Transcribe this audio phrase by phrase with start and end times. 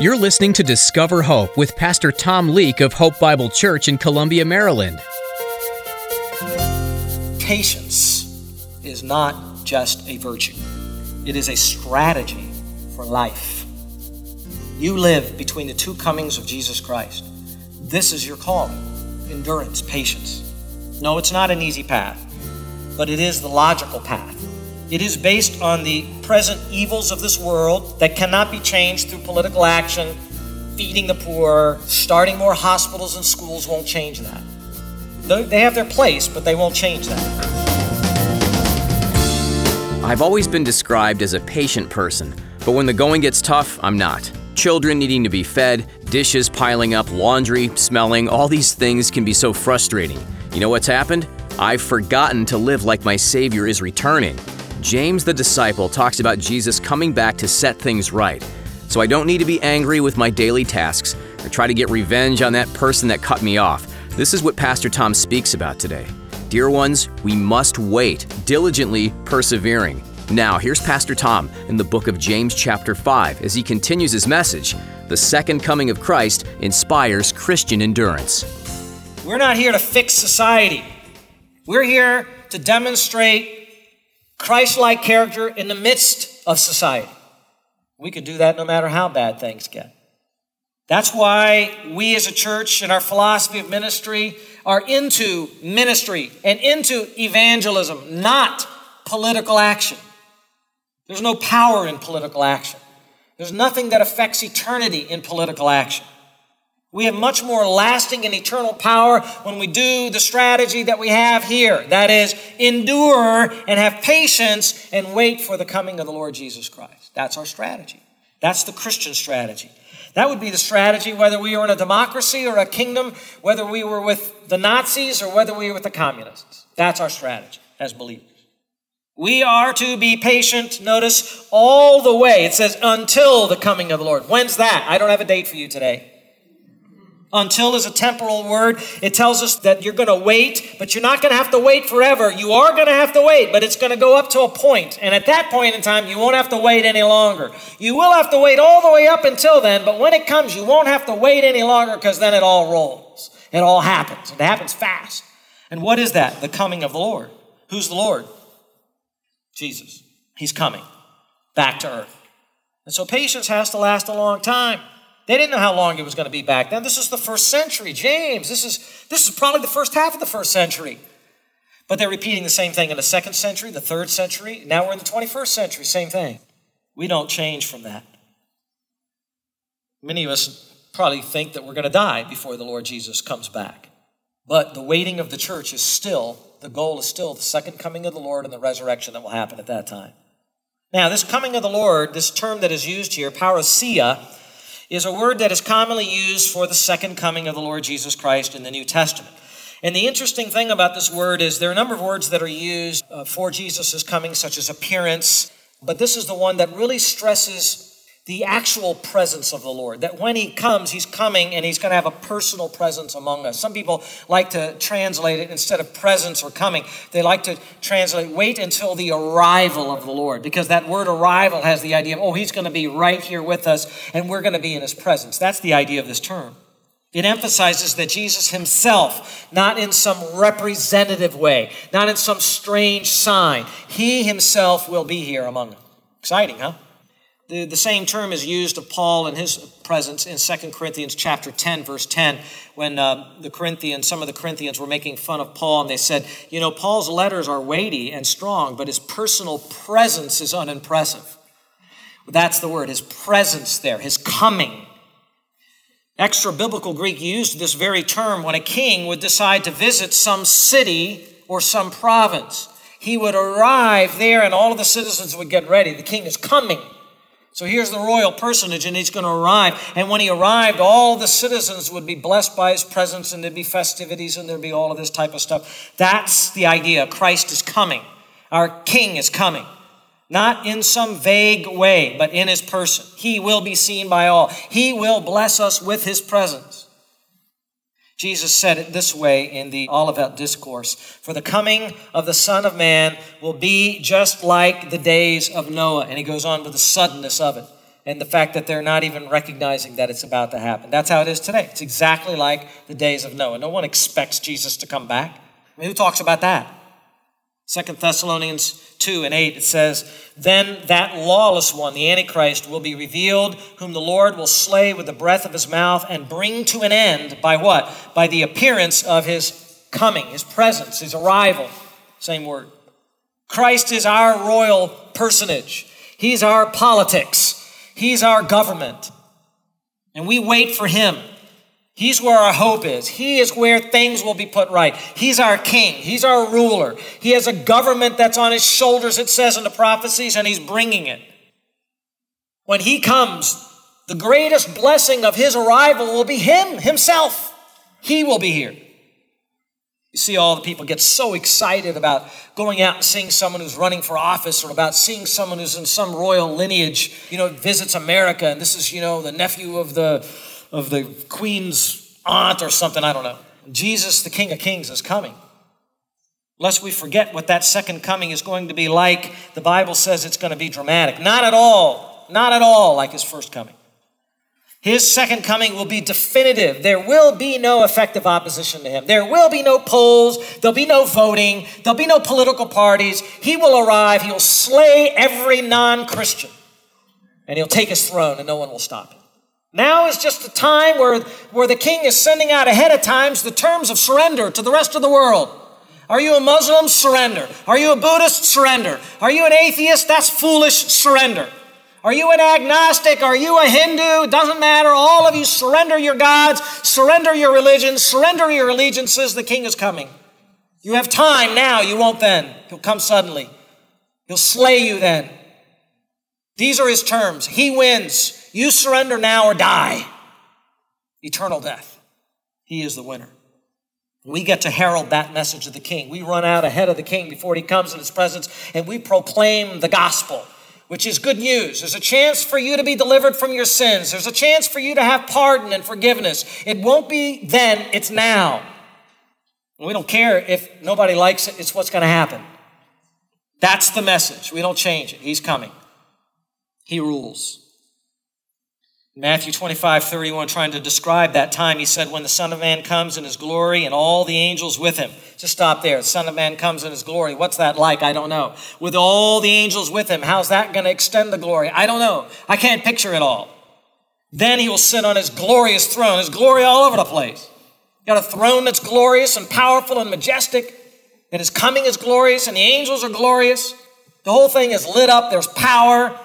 [0.00, 4.44] You're listening to Discover Hope with Pastor Tom Leake of Hope Bible Church in Columbia,
[4.44, 5.00] Maryland.
[7.40, 8.24] Patience
[8.84, 10.54] is not just a virtue,
[11.26, 12.48] it is a strategy
[12.94, 13.64] for life.
[14.78, 17.24] You live between the two comings of Jesus Christ.
[17.90, 18.78] This is your calling
[19.32, 21.00] endurance, patience.
[21.02, 22.24] No, it's not an easy path,
[22.96, 24.36] but it is the logical path.
[24.90, 29.18] It is based on the present evils of this world that cannot be changed through
[29.18, 30.16] political action,
[30.78, 34.40] feeding the poor, starting more hospitals and schools won't change that.
[35.50, 37.20] They have their place, but they won't change that.
[40.02, 43.98] I've always been described as a patient person, but when the going gets tough, I'm
[43.98, 44.32] not.
[44.54, 49.34] Children needing to be fed, dishes piling up, laundry smelling, all these things can be
[49.34, 50.18] so frustrating.
[50.54, 51.28] You know what's happened?
[51.58, 54.38] I've forgotten to live like my Savior is returning.
[54.80, 58.42] James the disciple talks about Jesus coming back to set things right.
[58.88, 61.90] So I don't need to be angry with my daily tasks or try to get
[61.90, 63.86] revenge on that person that cut me off.
[64.10, 66.06] This is what Pastor Tom speaks about today.
[66.48, 70.02] Dear ones, we must wait, diligently persevering.
[70.30, 74.26] Now, here's Pastor Tom in the book of James, chapter 5, as he continues his
[74.26, 74.76] message
[75.08, 78.44] The second coming of Christ inspires Christian endurance.
[79.26, 80.84] We're not here to fix society,
[81.66, 83.57] we're here to demonstrate
[84.38, 87.08] Christ like character in the midst of society.
[87.98, 89.94] We could do that no matter how bad things get.
[90.88, 96.58] That's why we as a church and our philosophy of ministry are into ministry and
[96.60, 98.66] into evangelism, not
[99.04, 99.98] political action.
[101.06, 102.78] There's no power in political action.
[103.36, 106.06] There's nothing that affects eternity in political action.
[106.90, 111.08] We have much more lasting and eternal power when we do the strategy that we
[111.08, 111.86] have here.
[111.88, 116.68] That is, endure and have patience and wait for the coming of the Lord Jesus
[116.70, 117.14] Christ.
[117.14, 118.02] That's our strategy.
[118.40, 119.70] That's the Christian strategy.
[120.14, 123.66] That would be the strategy whether we were in a democracy or a kingdom, whether
[123.66, 126.66] we were with the Nazis or whether we were with the communists.
[126.76, 128.24] That's our strategy as believers.
[129.14, 132.44] We are to be patient, notice, all the way.
[132.44, 134.22] It says, until the coming of the Lord.
[134.28, 134.86] When's that?
[134.88, 136.07] I don't have a date for you today.
[137.30, 138.78] Until is a temporal word.
[139.02, 141.58] It tells us that you're going to wait, but you're not going to have to
[141.58, 142.32] wait forever.
[142.32, 144.48] You are going to have to wait, but it's going to go up to a
[144.48, 144.98] point.
[145.02, 147.50] And at that point in time, you won't have to wait any longer.
[147.78, 150.56] You will have to wait all the way up until then, but when it comes,
[150.56, 153.30] you won't have to wait any longer because then it all rolls.
[153.52, 154.30] It all happens.
[154.32, 155.22] It happens fast.
[155.70, 156.40] And what is that?
[156.40, 157.30] The coming of the Lord.
[157.68, 158.24] Who's the Lord?
[159.54, 160.02] Jesus.
[160.36, 160.82] He's coming
[161.54, 162.16] back to earth.
[162.86, 164.80] And so patience has to last a long time.
[165.28, 166.82] They didn't know how long it was going to be back then.
[166.82, 168.48] This is the first century, James.
[168.48, 168.78] This is,
[169.10, 170.98] this is probably the first half of the first century.
[171.86, 174.64] But they're repeating the same thing in the second century, the third century.
[174.66, 176.38] Now we're in the 21st century, same thing.
[176.96, 178.04] We don't change from that.
[180.02, 183.50] Many of us probably think that we're going to die before the Lord Jesus comes
[183.50, 183.90] back.
[184.46, 188.06] But the waiting of the church is still, the goal is still the second coming
[188.06, 190.12] of the Lord and the resurrection that will happen at that time.
[190.90, 194.24] Now, this coming of the Lord, this term that is used here, parousia,
[194.90, 198.16] is a word that is commonly used for the second coming of the Lord Jesus
[198.16, 199.34] Christ in the New Testament.
[199.82, 202.42] And the interesting thing about this word is there are a number of words that
[202.42, 206.74] are used uh, for Jesus' coming, such as appearance, but this is the one that
[206.74, 207.87] really stresses
[208.28, 210.02] the actual presence of the Lord.
[210.02, 213.46] That when He comes, He's coming and He's going to have a personal presence among
[213.46, 213.58] us.
[213.58, 218.30] Some people like to translate it instead of presence or coming, they like to translate
[218.30, 222.22] wait until the arrival of the Lord because that word arrival has the idea of,
[222.22, 224.82] oh, He's going to be right here with us and we're going to be in
[224.82, 225.38] His presence.
[225.38, 226.54] That's the idea of this term.
[227.14, 233.64] It emphasizes that Jesus himself, not in some representative way, not in some strange sign,
[233.88, 235.80] he himself will be here among us.
[236.20, 236.74] Exciting, huh?
[237.48, 241.50] The, the same term is used of Paul in his presence in 2 Corinthians chapter
[241.50, 242.40] 10, verse 10,
[242.74, 245.96] when uh, the Corinthians, some of the Corinthians were making fun of Paul, and they
[245.96, 251.38] said, You know, Paul's letters are weighty and strong, but his personal presence is unimpressive.
[252.26, 254.84] That's the word, his presence there, his coming.
[256.18, 260.44] Extra biblical Greek used this very term when a king would decide to visit some
[260.44, 262.68] city or some province.
[263.00, 265.94] He would arrive there, and all of the citizens would get ready.
[265.94, 266.80] The king is coming.
[267.58, 269.92] So here's the royal personage, and he's going to arrive.
[269.96, 273.52] And when he arrived, all the citizens would be blessed by his presence, and there'd
[273.52, 275.92] be festivities, and there'd be all of this type of stuff.
[275.96, 277.08] That's the idea.
[277.08, 278.02] Christ is coming.
[278.52, 279.66] Our King is coming.
[280.30, 283.04] Not in some vague way, but in his person.
[283.16, 284.50] He will be seen by all.
[284.70, 286.87] He will bless us with his presence.
[288.18, 292.66] Jesus said it this way in the Olivet Discourse For the coming of the Son
[292.66, 296.06] of Man will be just like the days of Noah.
[296.06, 297.64] And he goes on with the suddenness of it.
[298.04, 300.90] and the fact that they're not even recognizing that it's about to happen.
[300.90, 301.68] That's how it is today.
[301.70, 303.58] It's exactly like the days of Noah.
[303.58, 305.36] No one expects Jesus to come back.
[305.76, 306.77] I mean, who talks about that?
[307.68, 312.94] Second Thessalonians 2 and 8, it says, Then that lawless one, the Antichrist, will be
[312.94, 316.80] revealed, whom the Lord will slay with the breath of his mouth and bring to
[316.80, 317.94] an end by what?
[318.14, 321.68] By the appearance of his coming, his presence, his arrival.
[322.20, 322.68] Same word.
[323.48, 329.10] Christ is our royal personage, he's our politics, he's our government.
[330.14, 331.16] And we wait for him.
[331.98, 333.08] He's where our hope is.
[333.08, 334.94] He is where things will be put right.
[334.94, 335.94] He's our king.
[335.94, 336.94] He's our ruler.
[337.18, 340.60] He has a government that's on his shoulders, it says in the prophecies, and he's
[340.60, 341.20] bringing it.
[342.66, 343.56] When he comes,
[344.06, 347.52] the greatest blessing of his arrival will be him, himself.
[348.00, 348.76] He will be here.
[350.12, 353.76] You see, all the people get so excited about going out and seeing someone who's
[353.76, 357.96] running for office or about seeing someone who's in some royal lineage, you know, visits
[357.96, 360.24] America, and this is, you know, the nephew of the
[360.72, 363.38] of the queen's aunt or something, I don't know.
[363.70, 365.34] Jesus, the King of Kings, is coming.
[366.58, 370.24] Lest we forget what that second coming is going to be like, the Bible says
[370.24, 371.20] it's going to be dramatic.
[371.20, 373.74] Not at all, not at all like his first coming.
[374.80, 376.82] His second coming will be definitive.
[376.82, 379.06] There will be no effective opposition to him.
[379.06, 380.58] There will be no polls.
[380.58, 381.66] There'll be no voting.
[381.82, 383.20] There'll be no political parties.
[383.20, 384.22] He will arrive.
[384.22, 386.50] He'll slay every non Christian.
[387.48, 389.20] And he'll take his throne, and no one will stop him.
[389.72, 391.20] Now is just the time where,
[391.50, 394.72] where the king is sending out ahead of times the terms of surrender to the
[394.72, 395.48] rest of the world.
[396.08, 396.88] Are you a Muslim?
[396.88, 397.46] Surrender.
[397.66, 398.44] Are you a Buddhist?
[398.44, 398.98] Surrender.
[399.20, 400.08] Are you an atheist?
[400.08, 400.86] That's foolish.
[400.86, 401.48] Surrender.
[402.02, 403.22] Are you an agnostic?
[403.22, 404.30] Are you a Hindu?
[404.30, 404.88] Doesn't matter.
[404.88, 409.34] All of you surrender your gods, surrender your religions, surrender your allegiances.
[409.34, 410.08] The king is coming.
[410.80, 412.54] You have time now, you won't then.
[412.68, 413.50] He'll come suddenly.
[414.26, 415.28] He'll slay you then.
[416.56, 417.46] These are his terms.
[417.46, 418.37] He wins.
[418.52, 420.06] You surrender now or die.
[421.22, 422.00] Eternal death.
[422.64, 423.28] He is the winner.
[424.24, 426.10] We get to herald that message of the king.
[426.10, 428.98] We run out ahead of the king before he comes in his presence and we
[428.98, 430.44] proclaim the gospel,
[430.88, 431.80] which is good news.
[431.80, 434.10] There's a chance for you to be delivered from your sins.
[434.10, 436.44] There's a chance for you to have pardon and forgiveness.
[436.66, 438.62] It won't be then, it's now.
[439.78, 442.42] We don't care if nobody likes it, it's what's going to happen.
[443.60, 444.52] That's the message.
[444.52, 445.20] We don't change it.
[445.20, 445.72] He's coming.
[446.84, 447.67] He rules.
[449.20, 452.84] Matthew 25, 31, trying to describe that time, he said, When the Son of Man
[452.84, 455.10] comes in his glory and all the angels with him.
[455.36, 455.96] Just stop there.
[455.96, 457.34] The Son of Man comes in his glory.
[457.34, 458.00] What's that like?
[458.04, 458.54] I don't know.
[458.78, 461.68] With all the angels with him, how's that going to extend the glory?
[461.68, 462.28] I don't know.
[462.48, 463.48] I can't picture it all.
[464.30, 466.18] Then he will sit on his glorious throne.
[466.18, 467.50] His glory all over the place.
[468.06, 470.76] Got a throne that's glorious and powerful and majestic,
[471.32, 473.74] and his coming is glorious, and the angels are glorious.
[474.22, 475.32] The whole thing is lit up.
[475.32, 476.16] There's power.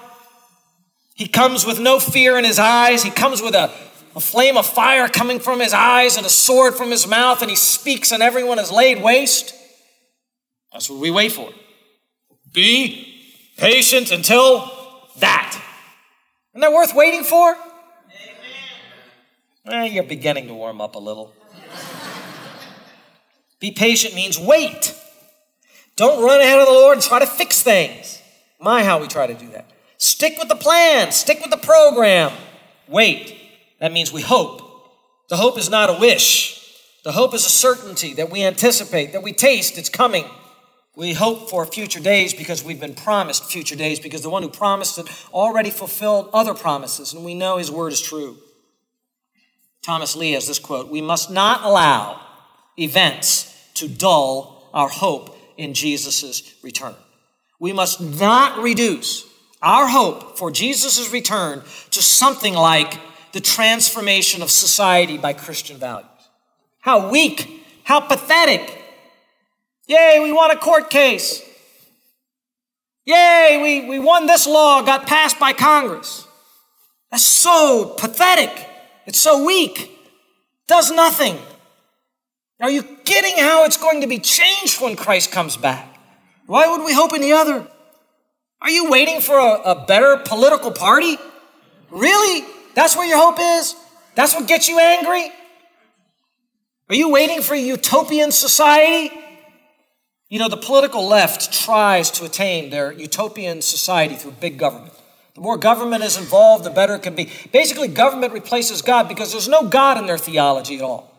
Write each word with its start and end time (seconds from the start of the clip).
He 1.14 1.28
comes 1.28 1.64
with 1.64 1.78
no 1.78 2.00
fear 2.00 2.36
in 2.36 2.44
his 2.44 2.58
eyes. 2.58 3.04
He 3.04 3.10
comes 3.10 3.40
with 3.40 3.54
a, 3.54 3.72
a 4.16 4.20
flame 4.20 4.56
of 4.56 4.66
fire 4.66 5.08
coming 5.08 5.38
from 5.38 5.60
his 5.60 5.72
eyes 5.72 6.16
and 6.16 6.26
a 6.26 6.30
sword 6.30 6.74
from 6.74 6.90
his 6.90 7.06
mouth, 7.06 7.40
and 7.40 7.48
he 7.48 7.56
speaks, 7.56 8.10
and 8.10 8.22
everyone 8.22 8.58
is 8.58 8.70
laid 8.70 9.00
waste. 9.00 9.54
That's 10.72 10.90
what 10.90 10.98
we 10.98 11.12
wait 11.12 11.30
for. 11.30 11.50
Be 12.52 13.24
patient 13.56 14.10
until 14.10 14.70
that. 15.18 15.60
Isn't 16.52 16.60
that 16.60 16.72
worth 16.72 16.94
waiting 16.94 17.22
for? 17.22 17.56
Eh, 19.66 19.84
you're 19.86 20.02
beginning 20.04 20.48
to 20.48 20.54
warm 20.54 20.80
up 20.80 20.96
a 20.96 20.98
little. 20.98 21.32
Be 23.60 23.70
patient 23.70 24.14
means 24.14 24.38
wait. 24.38 24.94
Don't 25.96 26.22
run 26.22 26.40
ahead 26.40 26.58
of 26.58 26.66
the 26.66 26.72
Lord 26.72 26.96
and 26.96 27.02
try 27.02 27.20
to 27.20 27.26
fix 27.26 27.62
things. 27.62 28.20
My, 28.60 28.82
how 28.82 29.00
we 29.00 29.06
try 29.06 29.28
to 29.28 29.34
do 29.34 29.48
that. 29.50 29.70
Stick 30.04 30.36
with 30.38 30.48
the 30.48 30.54
plan, 30.54 31.12
stick 31.12 31.40
with 31.40 31.50
the 31.50 31.56
program. 31.56 32.30
Wait. 32.86 33.38
That 33.80 33.90
means 33.90 34.12
we 34.12 34.20
hope. 34.20 34.60
The 35.30 35.38
hope 35.38 35.56
is 35.58 35.70
not 35.70 35.88
a 35.88 35.98
wish. 35.98 36.78
The 37.04 37.12
hope 37.12 37.32
is 37.32 37.46
a 37.46 37.48
certainty 37.48 38.12
that 38.14 38.30
we 38.30 38.44
anticipate, 38.44 39.12
that 39.12 39.22
we 39.22 39.32
taste, 39.32 39.78
it's 39.78 39.88
coming. 39.88 40.26
We 40.94 41.14
hope 41.14 41.48
for 41.48 41.64
future 41.64 42.00
days 42.00 42.34
because 42.34 42.62
we've 42.62 42.78
been 42.78 42.94
promised 42.94 43.50
future 43.50 43.76
days 43.76 43.98
because 43.98 44.20
the 44.20 44.28
one 44.28 44.42
who 44.42 44.50
promised 44.50 44.98
it 44.98 45.08
already 45.32 45.70
fulfilled 45.70 46.28
other 46.34 46.52
promises, 46.52 47.14
and 47.14 47.24
we 47.24 47.34
know 47.34 47.56
his 47.56 47.70
word 47.70 47.94
is 47.94 48.02
true. 48.02 48.36
Thomas 49.82 50.14
Lea 50.14 50.32
has 50.32 50.46
this 50.46 50.58
quote 50.58 50.90
We 50.90 51.00
must 51.00 51.30
not 51.30 51.64
allow 51.64 52.20
events 52.78 53.72
to 53.74 53.88
dull 53.88 54.68
our 54.74 54.90
hope 54.90 55.34
in 55.56 55.72
Jesus' 55.72 56.54
return. 56.62 56.94
We 57.58 57.72
must 57.72 58.02
not 58.02 58.62
reduce 58.62 59.30
our 59.64 59.88
hope 59.88 60.38
for 60.38 60.50
Jesus' 60.50 61.10
return 61.10 61.62
to 61.90 62.02
something 62.02 62.54
like 62.54 63.00
the 63.32 63.40
transformation 63.40 64.42
of 64.42 64.50
society 64.50 65.18
by 65.18 65.32
Christian 65.32 65.78
values. 65.78 66.06
How 66.80 67.10
weak, 67.10 67.66
how 67.82 68.00
pathetic. 68.00 68.82
Yay, 69.86 70.20
we 70.22 70.32
won 70.32 70.50
a 70.50 70.56
court 70.56 70.90
case. 70.90 71.42
Yay, 73.06 73.60
we, 73.62 73.88
we 73.88 73.98
won 73.98 74.26
this 74.26 74.46
law, 74.46 74.82
got 74.82 75.06
passed 75.06 75.38
by 75.38 75.52
Congress. 75.52 76.26
That's 77.10 77.24
so 77.24 77.94
pathetic. 77.98 78.68
It's 79.06 79.18
so 79.18 79.44
weak. 79.44 79.90
Does 80.66 80.90
nothing. 80.90 81.38
Are 82.60 82.70
you 82.70 82.82
kidding 82.82 83.36
how 83.38 83.64
it's 83.64 83.76
going 83.76 84.00
to 84.00 84.06
be 84.06 84.18
changed 84.18 84.80
when 84.80 84.96
Christ 84.96 85.32
comes 85.32 85.56
back? 85.56 85.98
Why 86.46 86.66
would 86.66 86.84
we 86.84 86.94
hope 86.94 87.12
the 87.12 87.32
other? 87.32 87.66
Are 88.60 88.70
you 88.70 88.90
waiting 88.90 89.20
for 89.20 89.38
a, 89.38 89.72
a 89.72 89.84
better 89.86 90.16
political 90.16 90.70
party? 90.70 91.18
Really? 91.90 92.44
That's 92.74 92.96
where 92.96 93.06
your 93.06 93.18
hope 93.18 93.38
is? 93.38 93.76
That's 94.14 94.34
what 94.34 94.48
gets 94.48 94.68
you 94.68 94.78
angry? 94.78 95.30
Are 96.88 96.94
you 96.94 97.10
waiting 97.10 97.42
for 97.42 97.54
a 97.54 97.58
utopian 97.58 98.32
society? 98.32 99.14
You 100.28 100.38
know, 100.38 100.48
the 100.48 100.56
political 100.56 101.06
left 101.06 101.52
tries 101.52 102.10
to 102.12 102.24
attain 102.24 102.70
their 102.70 102.92
utopian 102.92 103.62
society 103.62 104.16
through 104.16 104.32
big 104.32 104.58
government. 104.58 104.92
The 105.34 105.40
more 105.40 105.56
government 105.56 106.04
is 106.04 106.16
involved, 106.16 106.64
the 106.64 106.70
better 106.70 106.94
it 106.94 107.02
can 107.02 107.14
be. 107.14 107.28
Basically, 107.52 107.88
government 107.88 108.32
replaces 108.32 108.82
God 108.82 109.08
because 109.08 109.32
there's 109.32 109.48
no 109.48 109.68
God 109.68 109.98
in 109.98 110.06
their 110.06 110.18
theology 110.18 110.76
at 110.76 110.82
all. 110.82 111.12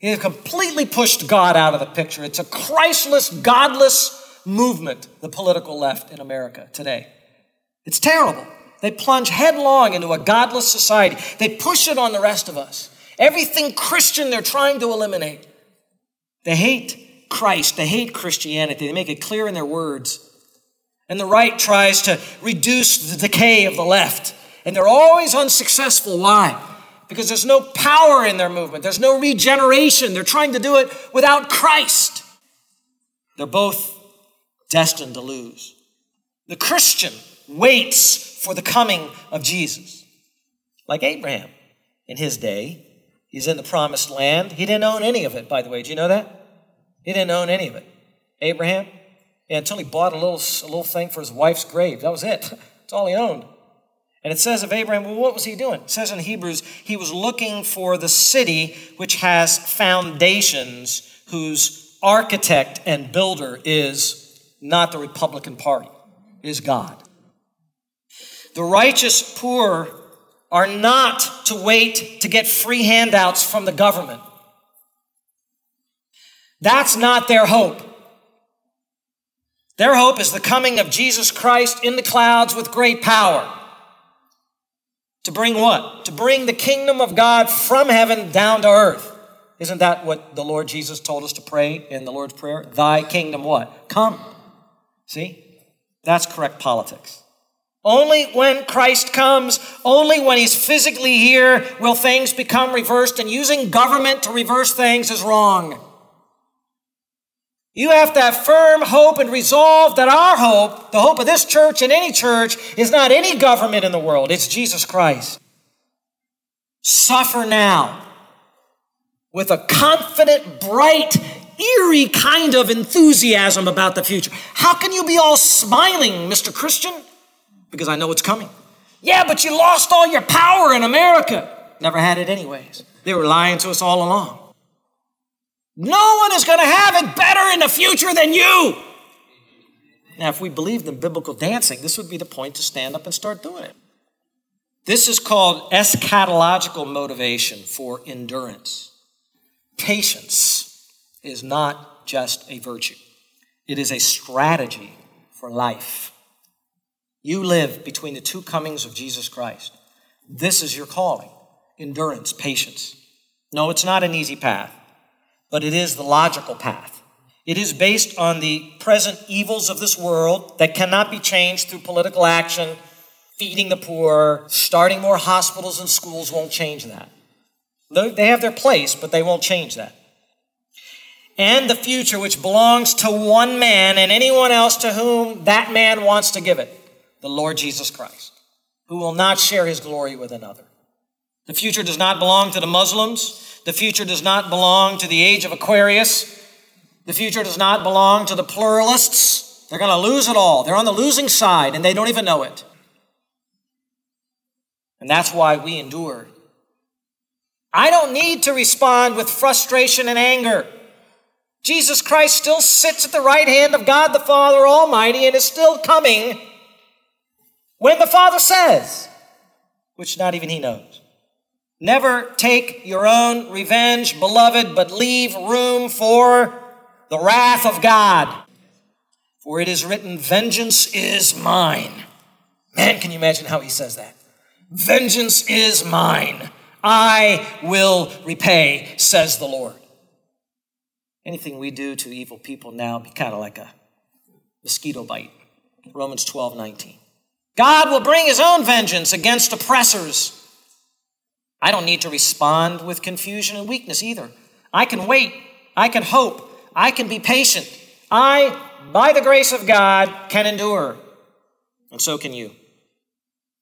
They've 0.00 0.18
completely 0.18 0.86
pushed 0.86 1.28
God 1.28 1.56
out 1.56 1.74
of 1.74 1.80
the 1.80 1.86
picture. 1.86 2.24
It's 2.24 2.38
a 2.38 2.44
Christless, 2.44 3.30
godless 3.30 4.21
movement, 4.44 5.08
the 5.20 5.28
political 5.28 5.78
left 5.78 6.12
in 6.12 6.20
America 6.20 6.68
today. 6.72 7.08
It's 7.84 7.98
terrible. 7.98 8.46
They 8.80 8.90
plunge 8.90 9.28
headlong 9.28 9.94
into 9.94 10.12
a 10.12 10.18
godless 10.18 10.68
society. 10.68 11.16
They 11.38 11.56
push 11.56 11.88
it 11.88 11.98
on 11.98 12.12
the 12.12 12.20
rest 12.20 12.48
of 12.48 12.58
us. 12.58 12.90
Everything 13.18 13.74
Christian 13.74 14.30
they're 14.30 14.42
trying 14.42 14.80
to 14.80 14.92
eliminate. 14.92 15.46
They 16.44 16.56
hate 16.56 17.28
Christ. 17.30 17.76
They 17.76 17.86
hate 17.86 18.12
Christianity. 18.12 18.86
They 18.86 18.92
make 18.92 19.08
it 19.08 19.20
clear 19.20 19.46
in 19.46 19.54
their 19.54 19.64
words. 19.64 20.28
And 21.08 21.20
the 21.20 21.26
right 21.26 21.58
tries 21.58 22.02
to 22.02 22.18
reduce 22.40 23.12
the 23.12 23.18
decay 23.18 23.66
of 23.66 23.76
the 23.76 23.84
left. 23.84 24.34
And 24.64 24.74
they're 24.74 24.88
always 24.88 25.34
unsuccessful. 25.34 26.18
Why? 26.18 26.60
Because 27.08 27.28
there's 27.28 27.44
no 27.44 27.60
power 27.60 28.24
in 28.24 28.36
their 28.36 28.48
movement, 28.48 28.82
there's 28.82 29.00
no 29.00 29.20
regeneration. 29.20 30.14
They're 30.14 30.24
trying 30.24 30.54
to 30.54 30.58
do 30.58 30.76
it 30.76 30.92
without 31.12 31.50
Christ. 31.50 32.24
They're 33.36 33.46
both 33.46 34.01
destined 34.72 35.14
to 35.14 35.20
lose. 35.20 35.74
The 36.48 36.56
Christian 36.56 37.12
waits 37.46 38.42
for 38.42 38.54
the 38.54 38.62
coming 38.62 39.10
of 39.30 39.42
Jesus. 39.42 40.04
Like 40.88 41.02
Abraham 41.02 41.50
in 42.06 42.16
his 42.16 42.38
day, 42.38 42.86
he's 43.28 43.46
in 43.46 43.58
the 43.58 43.62
promised 43.62 44.10
land. 44.10 44.52
He 44.52 44.64
didn't 44.64 44.84
own 44.84 45.02
any 45.02 45.24
of 45.24 45.36
it, 45.36 45.48
by 45.48 45.60
the 45.60 45.68
way. 45.68 45.82
Do 45.82 45.90
you 45.90 45.96
know 45.96 46.08
that? 46.08 46.46
He 47.04 47.12
didn't 47.12 47.30
own 47.30 47.50
any 47.50 47.68
of 47.68 47.76
it. 47.76 47.86
Abraham, 48.40 48.86
yeah, 49.48 49.58
until 49.58 49.76
he 49.76 49.84
bought 49.84 50.14
a 50.14 50.16
little, 50.16 50.40
a 50.40 50.64
little 50.64 50.82
thing 50.82 51.10
for 51.10 51.20
his 51.20 51.30
wife's 51.30 51.64
grave. 51.64 52.00
That 52.00 52.10
was 52.10 52.24
it. 52.24 52.40
That's 52.80 52.92
all 52.92 53.06
he 53.06 53.14
owned. 53.14 53.44
And 54.24 54.32
it 54.32 54.38
says 54.38 54.62
of 54.62 54.72
Abraham, 54.72 55.04
well, 55.04 55.16
what 55.16 55.34
was 55.34 55.44
he 55.44 55.54
doing? 55.54 55.82
It 55.82 55.90
says 55.90 56.12
in 56.12 56.20
Hebrews, 56.20 56.60
he 56.60 56.96
was 56.96 57.12
looking 57.12 57.64
for 57.64 57.98
the 57.98 58.08
city 58.08 58.76
which 58.96 59.16
has 59.16 59.58
foundations, 59.58 61.22
whose 61.28 61.98
architect 62.02 62.80
and 62.86 63.12
builder 63.12 63.60
is 63.64 64.21
not 64.62 64.92
the 64.92 64.98
Republican 64.98 65.56
Party, 65.56 65.90
is 66.42 66.60
God. 66.60 67.02
The 68.54 68.62
righteous 68.62 69.38
poor 69.38 69.88
are 70.50 70.66
not 70.66 71.46
to 71.46 71.54
wait 71.54 72.20
to 72.20 72.28
get 72.28 72.46
free 72.46 72.84
handouts 72.84 73.42
from 73.42 73.64
the 73.64 73.72
government. 73.72 74.22
That's 76.60 76.96
not 76.96 77.26
their 77.26 77.46
hope. 77.46 77.80
Their 79.78 79.96
hope 79.96 80.20
is 80.20 80.30
the 80.30 80.40
coming 80.40 80.78
of 80.78 80.90
Jesus 80.90 81.30
Christ 81.30 81.82
in 81.82 81.96
the 81.96 82.02
clouds 82.02 82.54
with 82.54 82.70
great 82.70 83.02
power. 83.02 83.52
To 85.24 85.32
bring 85.32 85.54
what? 85.54 86.04
To 86.04 86.12
bring 86.12 86.46
the 86.46 86.52
kingdom 86.52 87.00
of 87.00 87.16
God 87.16 87.48
from 87.48 87.88
heaven 87.88 88.30
down 88.30 88.62
to 88.62 88.68
earth. 88.68 89.08
Isn't 89.58 89.78
that 89.78 90.04
what 90.04 90.36
the 90.36 90.44
Lord 90.44 90.68
Jesus 90.68 91.00
told 91.00 91.24
us 91.24 91.32
to 91.34 91.40
pray 91.40 91.86
in 91.90 92.04
the 92.04 92.12
Lord's 92.12 92.34
Prayer? 92.34 92.64
Thy 92.64 93.02
kingdom 93.02 93.44
what? 93.44 93.88
Come. 93.88 94.20
See? 95.06 95.60
That's 96.04 96.26
correct 96.26 96.58
politics. 96.58 97.22
Only 97.84 98.26
when 98.26 98.64
Christ 98.64 99.12
comes, 99.12 99.58
only 99.84 100.20
when 100.20 100.38
he's 100.38 100.54
physically 100.54 101.18
here, 101.18 101.66
will 101.80 101.96
things 101.96 102.32
become 102.32 102.72
reversed, 102.72 103.18
and 103.18 103.28
using 103.28 103.70
government 103.70 104.22
to 104.22 104.32
reverse 104.32 104.72
things 104.72 105.10
is 105.10 105.22
wrong. 105.22 105.80
You 107.74 107.90
have 107.90 108.12
to 108.14 108.20
have 108.20 108.36
firm 108.36 108.82
hope 108.82 109.18
and 109.18 109.32
resolve 109.32 109.96
that 109.96 110.08
our 110.08 110.36
hope, 110.36 110.92
the 110.92 111.00
hope 111.00 111.18
of 111.18 111.26
this 111.26 111.44
church 111.44 111.82
and 111.82 111.90
any 111.90 112.12
church, 112.12 112.56
is 112.76 112.90
not 112.90 113.10
any 113.10 113.38
government 113.38 113.84
in 113.84 113.92
the 113.92 113.98
world, 113.98 114.30
it's 114.30 114.46
Jesus 114.46 114.84
Christ. 114.84 115.40
Suffer 116.82 117.46
now 117.46 118.06
with 119.32 119.50
a 119.50 119.58
confident, 119.58 120.60
bright, 120.60 121.16
eerie 121.62 122.08
kind 122.08 122.54
of 122.54 122.70
enthusiasm 122.70 123.68
about 123.68 123.94
the 123.94 124.04
future. 124.04 124.30
How 124.54 124.74
can 124.74 124.92
you 124.92 125.04
be 125.04 125.18
all 125.18 125.36
smiling, 125.36 126.30
Mr. 126.30 126.52
Christian? 126.52 126.92
because 127.72 127.88
I 127.88 127.96
know 127.96 128.12
it's 128.12 128.22
coming. 128.22 128.48
Yeah, 129.00 129.24
but 129.26 129.42
you 129.42 129.50
lost 129.58 129.90
all 129.90 130.06
your 130.06 130.22
power 130.22 130.72
in 130.74 130.84
America. 130.84 131.58
Never 131.80 131.98
had 131.98 132.18
it 132.18 132.28
anyways. 132.28 132.84
They 133.02 133.14
were 133.14 133.26
lying 133.26 133.58
to 133.58 133.70
us 133.70 133.82
all 133.82 134.06
along. 134.06 134.38
No 135.74 136.18
one 136.18 136.32
is 136.34 136.44
going 136.44 136.60
to 136.60 136.64
have 136.64 137.02
it 137.02 137.16
better 137.16 137.52
in 137.54 137.58
the 137.58 137.68
future 137.68 138.14
than 138.14 138.32
you. 138.32 138.76
Now, 140.18 140.28
if 140.28 140.40
we 140.40 140.50
believed 140.50 140.86
in 140.86 141.00
biblical 141.00 141.34
dancing, 141.34 141.80
this 141.80 141.98
would 141.98 142.10
be 142.10 142.18
the 142.18 142.26
point 142.26 142.54
to 142.56 142.62
stand 142.62 142.94
up 142.94 143.06
and 143.06 143.14
start 143.14 143.42
doing 143.42 143.64
it. 143.64 143.74
This 144.84 145.08
is 145.08 145.18
called 145.18 145.72
eschatological 145.72 146.86
motivation 146.86 147.60
for 147.60 148.02
endurance. 148.06 148.92
Patience 149.78 150.71
is 151.22 151.42
not 151.42 152.06
just 152.06 152.50
a 152.50 152.58
virtue, 152.58 152.96
it 153.66 153.78
is 153.78 153.92
a 153.92 153.98
strategy 153.98 154.94
for 155.30 155.50
life. 155.50 156.12
You 157.22 157.44
live 157.44 157.84
between 157.84 158.14
the 158.14 158.20
two 158.20 158.42
comings 158.42 158.84
of 158.84 158.94
Jesus 158.94 159.28
Christ. 159.28 159.72
This 160.28 160.62
is 160.62 160.76
your 160.76 160.86
calling 160.86 161.30
endurance, 161.78 162.32
patience. 162.32 162.96
No, 163.52 163.70
it's 163.70 163.84
not 163.84 164.04
an 164.04 164.14
easy 164.14 164.36
path, 164.36 164.72
but 165.50 165.64
it 165.64 165.74
is 165.74 165.96
the 165.96 166.02
logical 166.02 166.54
path. 166.54 167.02
It 167.44 167.58
is 167.58 167.72
based 167.72 168.16
on 168.18 168.40
the 168.40 168.72
present 168.78 169.18
evils 169.28 169.68
of 169.68 169.80
this 169.80 169.98
world 169.98 170.58
that 170.58 170.74
cannot 170.74 171.10
be 171.10 171.18
changed 171.18 171.68
through 171.68 171.80
political 171.80 172.24
action, 172.24 172.76
feeding 173.36 173.68
the 173.68 173.76
poor, 173.76 174.44
starting 174.48 175.00
more 175.00 175.16
hospitals 175.16 175.80
and 175.80 175.88
schools 175.88 176.30
won't 176.30 176.52
change 176.52 176.84
that. 176.84 177.08
They 177.90 178.26
have 178.26 178.40
their 178.40 178.52
place, 178.52 178.94
but 178.94 179.10
they 179.10 179.22
won't 179.22 179.42
change 179.42 179.74
that. 179.74 179.94
And 181.42 181.68
the 181.68 181.74
future, 181.74 182.20
which 182.20 182.40
belongs 182.40 182.94
to 182.94 183.10
one 183.10 183.58
man 183.58 183.98
and 183.98 184.12
anyone 184.12 184.52
else 184.52 184.76
to 184.76 184.92
whom 184.92 185.42
that 185.46 185.72
man 185.72 186.04
wants 186.04 186.30
to 186.30 186.40
give 186.40 186.60
it 186.60 186.70
the 187.20 187.28
Lord 187.28 187.56
Jesus 187.56 187.90
Christ, 187.90 188.38
who 188.86 188.98
will 188.98 189.12
not 189.12 189.40
share 189.40 189.66
his 189.66 189.80
glory 189.80 190.14
with 190.14 190.30
another. 190.30 190.62
The 191.46 191.52
future 191.52 191.82
does 191.82 191.98
not 191.98 192.20
belong 192.20 192.52
to 192.52 192.60
the 192.60 192.68
Muslims. 192.68 193.60
The 193.66 193.72
future 193.72 194.04
does 194.04 194.22
not 194.22 194.50
belong 194.50 194.98
to 194.98 195.08
the 195.08 195.20
age 195.20 195.44
of 195.44 195.50
Aquarius. 195.50 196.40
The 197.06 197.12
future 197.12 197.42
does 197.42 197.58
not 197.58 197.82
belong 197.82 198.26
to 198.26 198.36
the 198.36 198.44
pluralists. 198.44 199.66
They're 199.66 199.80
going 199.80 199.90
to 199.90 200.08
lose 200.08 200.28
it 200.28 200.36
all. 200.36 200.62
They're 200.62 200.76
on 200.76 200.84
the 200.84 200.92
losing 200.92 201.28
side 201.28 201.74
and 201.74 201.84
they 201.84 201.92
don't 201.92 202.08
even 202.08 202.24
know 202.24 202.44
it. 202.44 202.64
And 205.00 205.10
that's 205.10 205.34
why 205.34 205.56
we 205.56 205.80
endure. 205.80 206.28
I 207.72 207.90
don't 207.90 208.12
need 208.12 208.44
to 208.44 208.52
respond 208.52 209.16
with 209.16 209.28
frustration 209.28 210.06
and 210.06 210.16
anger. 210.16 210.68
Jesus 211.62 212.02
Christ 212.02 212.36
still 212.36 212.60
sits 212.60 213.04
at 213.04 213.12
the 213.12 213.20
right 213.20 213.46
hand 213.46 213.74
of 213.74 213.86
God 213.86 214.08
the 214.08 214.20
Father 214.20 214.66
Almighty 214.66 215.26
and 215.26 215.34
is 215.34 215.44
still 215.44 215.78
coming 215.78 216.40
when 217.78 217.98
the 217.98 218.06
Father 218.06 218.40
says, 218.40 219.08
which 219.96 220.18
not 220.18 220.34
even 220.34 220.48
He 220.48 220.58
knows. 220.58 221.00
Never 221.80 222.30
take 222.36 222.86
your 222.86 223.06
own 223.06 223.50
revenge, 223.50 224.18
beloved, 224.20 224.74
but 224.74 224.92
leave 224.92 225.34
room 225.34 225.88
for 225.88 226.54
the 227.10 227.18
wrath 227.18 227.66
of 227.66 227.82
God. 227.82 228.44
For 229.40 229.60
it 229.60 229.66
is 229.66 229.84
written, 229.84 230.16
Vengeance 230.16 230.86
is 230.94 231.36
mine. 231.36 232.04
Man, 232.76 233.00
can 233.00 233.10
you 233.10 233.16
imagine 233.16 233.46
how 233.46 233.58
he 233.58 233.68
says 233.68 233.96
that? 233.96 234.14
Vengeance 234.70 235.48
is 235.50 235.84
mine. 235.84 236.50
I 236.84 237.58
will 237.62 238.12
repay, 238.24 238.94
says 238.96 239.38
the 239.38 239.46
Lord. 239.46 239.74
Anything 241.24 241.58
we 241.58 241.70
do 241.70 241.94
to 241.96 242.14
evil 242.14 242.38
people 242.38 242.72
now 242.72 242.98
be 242.98 243.10
kind 243.10 243.32
of 243.32 243.38
like 243.38 243.58
a 243.58 243.72
mosquito 244.64 245.04
bite. 245.04 245.30
Romans 245.94 246.24
12, 246.24 246.56
19. 246.56 246.98
God 247.56 247.90
will 247.90 248.00
bring 248.00 248.26
his 248.26 248.40
own 248.40 248.64
vengeance 248.64 249.12
against 249.12 249.52
oppressors. 249.52 250.38
I 251.60 251.70
don't 251.70 251.84
need 251.84 252.00
to 252.00 252.10
respond 252.10 252.82
with 252.86 253.02
confusion 253.02 253.56
and 253.56 253.68
weakness 253.68 254.02
either. 254.02 254.30
I 254.72 254.84
can 254.84 255.06
wait. 255.06 255.32
I 255.76 255.88
can 255.88 256.02
hope. 256.02 256.48
I 256.74 256.90
can 256.90 257.08
be 257.08 257.18
patient. 257.18 257.68
I, 258.10 258.58
by 258.92 259.12
the 259.12 259.20
grace 259.20 259.52
of 259.52 259.66
God, 259.66 260.12
can 260.28 260.46
endure. 260.46 260.96
And 261.90 262.00
so 262.00 262.18
can 262.18 262.32
you. 262.32 262.52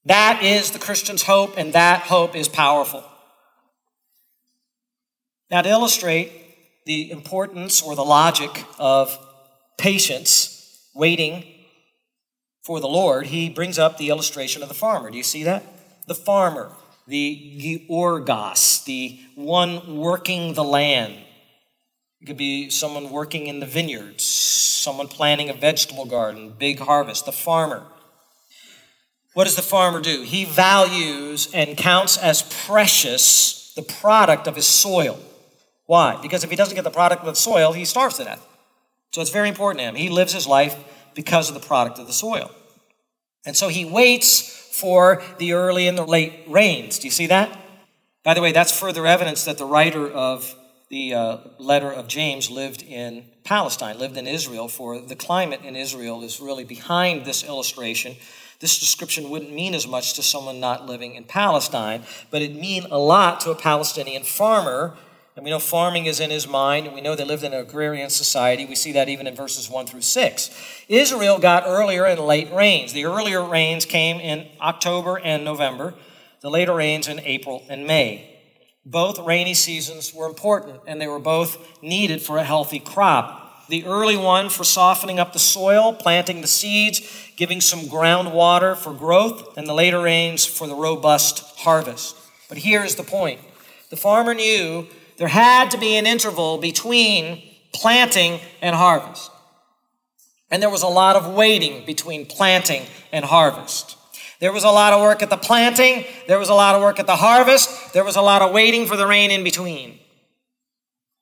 That 0.06 0.42
is 0.42 0.70
the 0.70 0.78
Christian's 0.78 1.22
hope, 1.22 1.58
and 1.58 1.72
that 1.74 2.02
hope 2.02 2.34
is 2.34 2.48
powerful. 2.48 3.04
Now, 5.50 5.62
to 5.62 5.68
illustrate 5.68 6.32
the 6.86 7.10
importance 7.10 7.82
or 7.82 7.94
the 7.94 8.04
logic 8.04 8.64
of 8.78 9.18
patience, 9.78 10.88
waiting, 10.94 11.44
for 12.62 12.80
the 12.80 12.88
Lord, 12.88 13.26
he 13.26 13.48
brings 13.48 13.78
up 13.78 13.98
the 13.98 14.10
illustration 14.10 14.62
of 14.62 14.68
the 14.68 14.74
farmer. 14.74 15.10
Do 15.10 15.16
you 15.16 15.22
see 15.22 15.44
that? 15.44 15.64
The 16.06 16.14
farmer, 16.14 16.72
the 17.06 17.84
georgos, 17.88 18.84
the 18.84 19.18
one 19.34 19.96
working 19.96 20.54
the 20.54 20.64
land. 20.64 21.14
It 22.20 22.26
could 22.26 22.36
be 22.36 22.68
someone 22.68 23.10
working 23.10 23.46
in 23.46 23.60
the 23.60 23.66
vineyards, 23.66 24.24
someone 24.24 25.08
planting 25.08 25.48
a 25.48 25.54
vegetable 25.54 26.04
garden, 26.04 26.54
big 26.58 26.78
harvest, 26.78 27.24
the 27.24 27.32
farmer. 27.32 27.86
What 29.32 29.44
does 29.44 29.56
the 29.56 29.62
farmer 29.62 30.00
do? 30.00 30.22
He 30.22 30.44
values 30.44 31.50
and 31.54 31.76
counts 31.76 32.18
as 32.18 32.42
precious 32.66 33.72
the 33.74 33.82
product 33.82 34.46
of 34.46 34.56
his 34.56 34.66
soil. 34.66 35.18
Why? 35.90 36.20
Because 36.22 36.44
if 36.44 36.50
he 36.50 36.54
doesn't 36.54 36.76
get 36.76 36.84
the 36.84 36.90
product 36.92 37.22
of 37.22 37.26
the 37.26 37.34
soil, 37.34 37.72
he 37.72 37.84
starves 37.84 38.18
to 38.18 38.24
death. 38.24 38.46
So 39.10 39.20
it's 39.20 39.32
very 39.32 39.48
important 39.48 39.80
to 39.80 39.86
him. 39.86 39.96
He 39.96 40.08
lives 40.08 40.32
his 40.32 40.46
life 40.46 40.76
because 41.16 41.48
of 41.48 41.54
the 41.60 41.66
product 41.66 41.98
of 41.98 42.06
the 42.06 42.12
soil. 42.12 42.52
And 43.44 43.56
so 43.56 43.66
he 43.66 43.84
waits 43.84 44.70
for 44.72 45.20
the 45.38 45.54
early 45.54 45.88
and 45.88 45.98
the 45.98 46.04
late 46.06 46.44
rains. 46.46 47.00
Do 47.00 47.08
you 47.08 47.10
see 47.10 47.26
that? 47.26 47.58
By 48.22 48.34
the 48.34 48.40
way, 48.40 48.52
that's 48.52 48.70
further 48.70 49.04
evidence 49.04 49.44
that 49.46 49.58
the 49.58 49.64
writer 49.64 50.08
of 50.08 50.54
the 50.90 51.12
uh, 51.12 51.38
letter 51.58 51.90
of 51.90 52.06
James 52.06 52.52
lived 52.52 52.84
in 52.84 53.24
Palestine, 53.42 53.98
lived 53.98 54.16
in 54.16 54.28
Israel, 54.28 54.68
for 54.68 55.00
the 55.00 55.16
climate 55.16 55.62
in 55.64 55.74
Israel 55.74 56.22
is 56.22 56.38
really 56.38 56.62
behind 56.62 57.24
this 57.24 57.42
illustration. 57.42 58.14
This 58.60 58.78
description 58.78 59.28
wouldn't 59.28 59.52
mean 59.52 59.74
as 59.74 59.88
much 59.88 60.14
to 60.14 60.22
someone 60.22 60.60
not 60.60 60.86
living 60.86 61.16
in 61.16 61.24
Palestine, 61.24 62.04
but 62.30 62.42
it'd 62.42 62.54
mean 62.54 62.86
a 62.92 62.98
lot 62.98 63.40
to 63.40 63.50
a 63.50 63.56
Palestinian 63.56 64.22
farmer. 64.22 64.96
And 65.40 65.44
we 65.46 65.50
know 65.52 65.58
farming 65.58 66.04
is 66.04 66.20
in 66.20 66.28
his 66.28 66.46
mind, 66.46 66.84
and 66.84 66.94
we 66.94 67.00
know 67.00 67.16
they 67.16 67.24
lived 67.24 67.44
in 67.44 67.54
an 67.54 67.60
agrarian 67.62 68.10
society. 68.10 68.66
We 68.66 68.74
see 68.74 68.92
that 68.92 69.08
even 69.08 69.26
in 69.26 69.34
verses 69.34 69.70
1 69.70 69.86
through 69.86 70.02
6. 70.02 70.50
Israel 70.86 71.38
got 71.38 71.62
earlier 71.66 72.04
and 72.04 72.20
late 72.20 72.52
rains. 72.52 72.92
The 72.92 73.06
earlier 73.06 73.42
rains 73.42 73.86
came 73.86 74.20
in 74.20 74.46
October 74.60 75.18
and 75.18 75.42
November, 75.42 75.94
the 76.42 76.50
later 76.50 76.74
rains 76.74 77.08
in 77.08 77.20
April 77.20 77.64
and 77.70 77.86
May. 77.86 78.38
Both 78.84 79.18
rainy 79.18 79.54
seasons 79.54 80.12
were 80.12 80.26
important, 80.26 80.80
and 80.86 81.00
they 81.00 81.06
were 81.06 81.18
both 81.18 81.82
needed 81.82 82.20
for 82.20 82.36
a 82.36 82.44
healthy 82.44 82.78
crop 82.78 83.38
the 83.70 83.86
early 83.86 84.16
one 84.16 84.50
for 84.50 84.64
softening 84.64 85.18
up 85.18 85.32
the 85.32 85.38
soil, 85.38 85.94
planting 85.94 86.42
the 86.42 86.48
seeds, 86.48 87.00
giving 87.36 87.60
some 87.62 87.82
groundwater 87.82 88.76
for 88.76 88.92
growth, 88.92 89.56
and 89.56 89.66
the 89.66 89.72
later 89.72 90.02
rains 90.02 90.44
for 90.44 90.66
the 90.66 90.74
robust 90.74 91.56
harvest. 91.60 92.16
But 92.48 92.58
here's 92.58 92.96
the 92.96 93.04
point 93.04 93.40
the 93.88 93.96
farmer 93.96 94.34
knew 94.34 94.86
there 95.20 95.28
had 95.28 95.70
to 95.72 95.78
be 95.78 95.96
an 95.96 96.06
interval 96.06 96.56
between 96.56 97.42
planting 97.74 98.40
and 98.62 98.74
harvest. 98.74 99.30
And 100.50 100.62
there 100.62 100.70
was 100.70 100.82
a 100.82 100.88
lot 100.88 101.14
of 101.14 101.34
waiting 101.34 101.84
between 101.84 102.24
planting 102.24 102.86
and 103.12 103.22
harvest. 103.26 103.98
There 104.40 104.50
was 104.50 104.64
a 104.64 104.70
lot 104.70 104.94
of 104.94 105.02
work 105.02 105.22
at 105.22 105.28
the 105.28 105.36
planting, 105.36 106.06
there 106.26 106.38
was 106.38 106.48
a 106.48 106.54
lot 106.54 106.74
of 106.74 106.80
work 106.80 106.98
at 106.98 107.06
the 107.06 107.16
harvest, 107.16 107.92
there 107.92 108.02
was 108.02 108.16
a 108.16 108.22
lot 108.22 108.40
of 108.40 108.52
waiting 108.52 108.86
for 108.86 108.96
the 108.96 109.06
rain 109.06 109.30
in 109.30 109.44
between. 109.44 109.98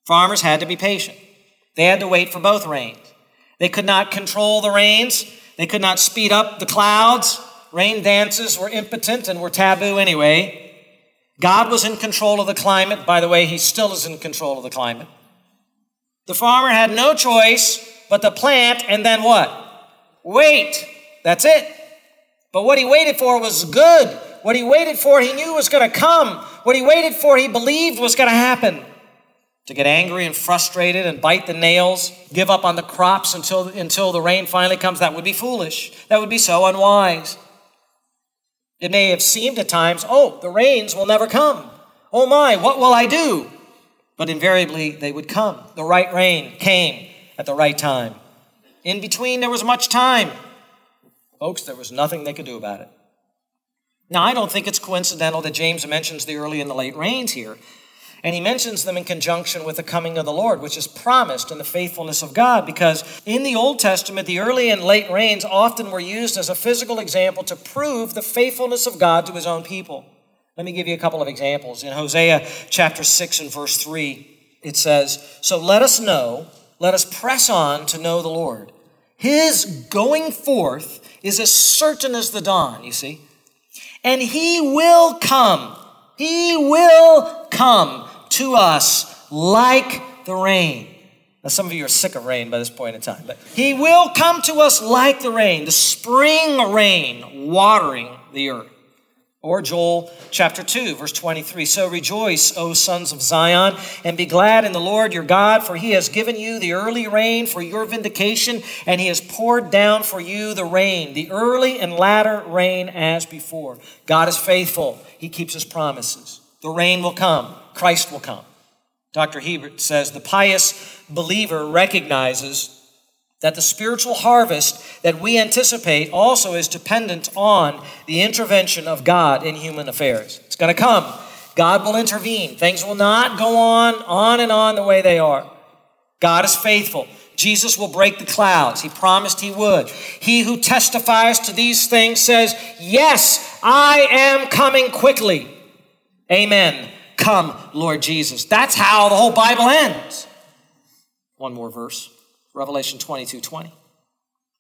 Farmers 0.07 0.43
had 0.43 0.61
to 0.61 0.67
be 0.67 0.77
patient. 0.77 1.19
They 1.75 1.87
had 1.87 1.99
to 1.99 2.07
wait 2.07 2.29
for 2.29 2.39
both 2.39 2.69
rains. 2.69 2.99
They 3.59 3.69
could 3.69 3.85
not 3.85 4.13
control 4.13 4.61
the 4.61 4.71
rains, 4.71 5.25
they 5.57 5.67
could 5.67 5.83
not 5.83 5.99
speed 5.99 6.31
up 6.31 6.61
the 6.61 6.67
clouds. 6.67 7.41
Rain 7.73 8.05
dances 8.05 8.57
were 8.57 8.71
impotent 8.71 9.27
and 9.27 9.41
were 9.41 9.51
taboo 9.51 9.99
anyway. 9.99 10.68
God 11.41 11.71
was 11.71 11.85
in 11.85 11.97
control 11.97 12.41
of 12.41 12.47
the 12.47 12.55
climate. 12.55 13.07
By 13.07 13.21
the 13.21 13.29
way, 13.29 13.47
He 13.47 13.59
still 13.59 13.93
is 13.93 14.07
in 14.07 14.19
control 14.19 14.57
of 14.57 14.63
the 14.65 14.71
climate. 14.71 15.09
The 16.27 16.35
farmer 16.35 16.69
had 16.69 16.91
no 16.91 17.15
choice 17.15 17.87
but 18.11 18.23
to 18.23 18.31
plant 18.31 18.85
and 18.89 19.05
then 19.05 19.23
what? 19.23 19.51
Wait. 20.25 20.85
That's 21.25 21.45
it. 21.45 21.67
But 22.53 22.65
what 22.65 22.79
he 22.79 22.85
waited 22.85 23.17
for 23.17 23.41
was 23.41 23.65
good. 23.65 24.09
What 24.43 24.57
he 24.57 24.63
waited 24.63 24.99
for, 24.99 25.21
he 25.21 25.33
knew 25.33 25.55
was 25.55 25.69
going 25.69 25.91
to 25.91 25.95
come. 25.95 26.39
What 26.63 26.77
he 26.77 26.83
waited 26.83 27.15
for, 27.15 27.37
he 27.37 27.49
believed 27.49 28.01
was 28.01 28.15
going 28.15 28.31
to 28.31 28.35
happen 28.35 28.85
to 29.67 29.75
get 29.75 29.87
angry 29.87 30.25
and 30.25 30.35
frustrated 30.35 31.05
and 31.05 31.21
bite 31.21 31.47
the 31.47 31.53
nails, 31.53 32.11
give 32.33 32.49
up 32.49 32.65
on 32.65 32.77
the 32.77 32.83
crops 32.83 33.35
until, 33.35 33.69
until 33.69 34.13
the 34.13 34.21
rain 34.21 34.47
finally 34.47 34.79
comes, 34.79 35.01
that 35.01 35.15
would 35.15 35.25
be 35.25 35.35
foolish. 35.35 35.93
That 36.09 36.21
would 36.21 36.31
be 36.31 36.39
so 36.39 36.65
unwise. 36.65 37.37
It 38.81 38.91
may 38.91 39.11
have 39.11 39.23
seemed 39.23 39.59
at 39.59 39.69
times, 39.69 40.05
oh, 40.09 40.39
the 40.41 40.51
rains 40.51 40.95
will 40.95 41.07
never 41.07 41.27
come. 41.27 41.71
Oh 42.13 42.27
my, 42.27 42.57
what 42.57 42.79
will 42.79 42.95
I 42.95 43.07
do? 43.07 43.51
But 44.17 44.31
invariably, 44.31 44.91
they 44.91 45.13
would 45.13 45.29
come. 45.29 45.61
The 45.75 45.85
right 45.85 46.13
rain 46.13 46.57
came 46.59 47.11
at 47.37 47.47
the 47.47 47.55
right 47.55 47.77
time. 47.77 48.15
In 48.85 49.01
between, 49.01 49.41
there 49.41 49.51
was 49.51 49.65
much 49.65 49.89
time. 49.89 50.31
Folks, 51.39 51.63
there 51.63 51.77
was 51.77 51.93
nothing 51.93 52.25
they 52.25 52.33
could 52.33 52.47
do 52.47 52.57
about 52.57 52.81
it. 52.81 52.89
Now, 54.11 54.23
I 54.23 54.33
don't 54.33 54.51
think 54.51 54.67
it's 54.67 54.79
coincidental 54.79 55.43
that 55.43 55.53
James 55.55 55.87
mentions 55.87 56.25
the 56.25 56.37
early 56.37 56.61
and 56.61 56.71
the 56.71 56.75
late 56.75 56.97
rains 56.97 57.33
here. 57.33 57.59
And 58.25 58.35
he 58.35 58.41
mentions 58.41 58.83
them 58.85 58.97
in 58.97 59.05
conjunction 59.05 59.65
with 59.65 59.77
the 59.77 59.83
coming 59.83 60.19
of 60.19 60.25
the 60.25 60.33
Lord, 60.33 60.61
which 60.61 60.77
is 60.77 60.89
promised 60.89 61.53
in 61.53 61.59
the 61.59 61.65
faithfulness 61.65 62.21
of 62.23 62.35
God, 62.35 62.67
because 62.67 63.05
in 63.25 63.45
the 63.45 63.55
Old 63.55 63.79
Testament, 63.79 64.27
the 64.27 64.41
early 64.41 64.71
and 64.71 64.83
late 64.83 65.09
rains 65.11 65.45
often 65.45 65.91
were 65.91 66.01
used 66.01 66.37
as 66.37 66.49
a 66.49 66.55
physical 66.55 66.99
example 66.99 67.45
to 67.45 67.55
prove 67.55 68.15
the 68.15 68.23
faithfulness 68.23 68.87
of 68.87 68.99
God 68.99 69.25
to 69.27 69.33
his 69.33 69.47
own 69.47 69.63
people. 69.63 70.05
Let 70.57 70.65
me 70.65 70.73
give 70.73 70.89
you 70.89 70.95
a 70.95 70.99
couple 70.99 71.23
of 71.23 71.29
examples. 71.29 71.85
In 71.85 71.93
Hosea 71.93 72.45
chapter 72.69 73.05
6 73.05 73.41
and 73.41 73.53
verse 73.53 73.77
3, 73.77 74.27
it 74.63 74.77
says, 74.77 75.39
So 75.41 75.57
let 75.57 75.83
us 75.83 76.01
know, 76.01 76.49
let 76.81 76.95
us 76.95 77.05
press 77.05 77.49
on 77.49 77.87
to 77.87 77.99
know 77.99 78.21
the 78.21 78.29
Lord. 78.29 78.73
His 79.17 79.87
going 79.89 80.33
forth 80.33 81.01
is 81.23 81.39
as 81.39 81.53
certain 81.53 82.17
as 82.17 82.33
the 82.33 82.41
dawn, 82.41 82.83
you 82.83 82.93
see. 82.93 83.21
And 84.03 84.21
he 84.21 84.61
will 84.61 85.15
come. 85.15 85.77
He 86.17 86.57
will 86.57 87.47
come 87.51 88.08
to 88.31 88.55
us 88.55 89.31
like 89.31 90.25
the 90.25 90.35
rain. 90.35 90.95
Now, 91.43 91.51
some 91.51 91.67
of 91.67 91.73
you 91.73 91.85
are 91.85 91.89
sick 91.89 92.15
of 92.15 92.27
rain 92.27 92.51
by 92.51 92.59
this 92.59 92.71
point 92.71 92.97
in 92.97 93.01
time, 93.01 93.23
but 93.27 93.39
He 93.55 93.73
will 93.73 94.11
come 94.11 94.43
to 94.43 94.55
us 94.55 94.83
like 94.83 95.23
the 95.23 95.31
rain, 95.31 95.65
the 95.65 95.71
spring 95.71 96.73
rain 96.73 97.49
watering 97.49 98.09
the 98.33 98.51
earth. 98.51 98.71
Or 99.41 99.63
Joel 99.63 100.11
chapter 100.33 100.65
2, 100.65 100.97
verse 100.97 101.13
23. 101.13 101.65
So 101.65 101.89
rejoice, 101.89 102.57
O 102.57 102.73
sons 102.73 103.13
of 103.13 103.23
Zion, 103.23 103.77
and 104.05 104.17
be 104.17 104.27
glad 104.27 104.65
in 104.65 104.73
the 104.73 104.81
Lord 104.81 105.15
your 105.15 105.23
God, 105.23 105.63
for 105.63 105.77
he 105.77 105.93
has 105.93 106.09
given 106.09 106.37
you 106.37 106.59
the 106.59 106.73
early 106.73 107.07
rain 107.07 107.47
for 107.47 107.63
your 107.63 107.85
vindication, 107.85 108.63
and 108.85 109.01
he 109.01 109.07
has 109.07 109.21
poured 109.21 109.71
down 109.71 110.03
for 110.03 110.21
you 110.21 110.55
the 110.55 110.65
rain, 110.65 111.15
the 111.15 111.31
early 111.31 111.79
and 111.79 111.93
latter 111.93 112.43
rain 112.49 112.89
as 112.89 113.27
before. 113.27 113.79
God 114.07 114.29
is 114.29 114.37
faithful, 114.37 114.99
he 115.19 115.29
keeps 115.29 115.55
his 115.55 115.65
promises. 115.65 116.41
The 116.61 116.71
rain 116.71 117.03
will 117.03 117.15
come. 117.15 117.55
Christ 117.79 118.11
will 118.11 118.21
come. 118.21 118.45
Dr. 119.13 119.41
Hiebert 119.41 119.81
says 119.81 120.11
the 120.11 120.21
pious 120.21 121.01
believer 121.09 121.67
recognizes 121.67 122.75
that 123.41 123.55
the 123.55 123.63
spiritual 123.63 124.15
harvest 124.15 125.03
that 125.03 125.21
we 125.21 125.39
anticipate 125.39 126.11
also 126.11 126.55
is 126.55 126.67
dependent 126.67 127.31
on 127.37 127.85
the 128.07 128.21
intervention 128.21 128.89
of 128.89 129.05
God 129.05 129.47
in 129.47 129.55
human 129.55 129.89
affairs. 129.89 130.41
It's 130.47 130.57
going 130.57 130.75
to 130.75 130.81
come. 130.81 131.05
God 131.55 131.85
will 131.85 131.97
intervene. 131.97 132.57
Things 132.57 132.85
will 132.85 132.97
not 132.97 133.39
go 133.39 133.57
on, 133.57 133.95
on 134.03 134.41
and 134.41 134.51
on 134.51 134.75
the 134.75 134.83
way 134.83 135.03
they 135.03 135.21
are. 135.21 135.49
God 136.21 136.45
is 136.45 136.57
faithful. 136.57 137.07
Jesus 137.37 137.79
will 137.79 137.89
break 137.89 138.19
the 138.19 138.27
clouds. 138.27 138.81
He 138.83 138.89
promised 138.89 139.41
he 139.41 139.53
would. 139.53 139.89
He 139.89 140.43
who 140.43 140.61
testifies 140.61 141.39
to 141.41 141.53
these 141.53 141.87
things 141.87 142.19
says, 142.19 142.57
Yes, 142.81 143.61
I 143.63 144.09
am 144.11 144.49
coming 144.49 144.91
quickly. 144.91 145.49
Amen. 146.31 146.91
Come, 147.19 147.55
Lord 147.75 148.01
Jesus. 148.01 148.45
That's 148.45 148.75
how 148.75 149.11
the 149.11 149.17
whole 149.17 149.33
Bible 149.33 149.69
ends. 149.69 150.27
One 151.37 151.53
more 151.53 151.71
verse 151.71 152.11
Revelation 152.55 152.99
22 152.99 153.41
20. 153.41 153.73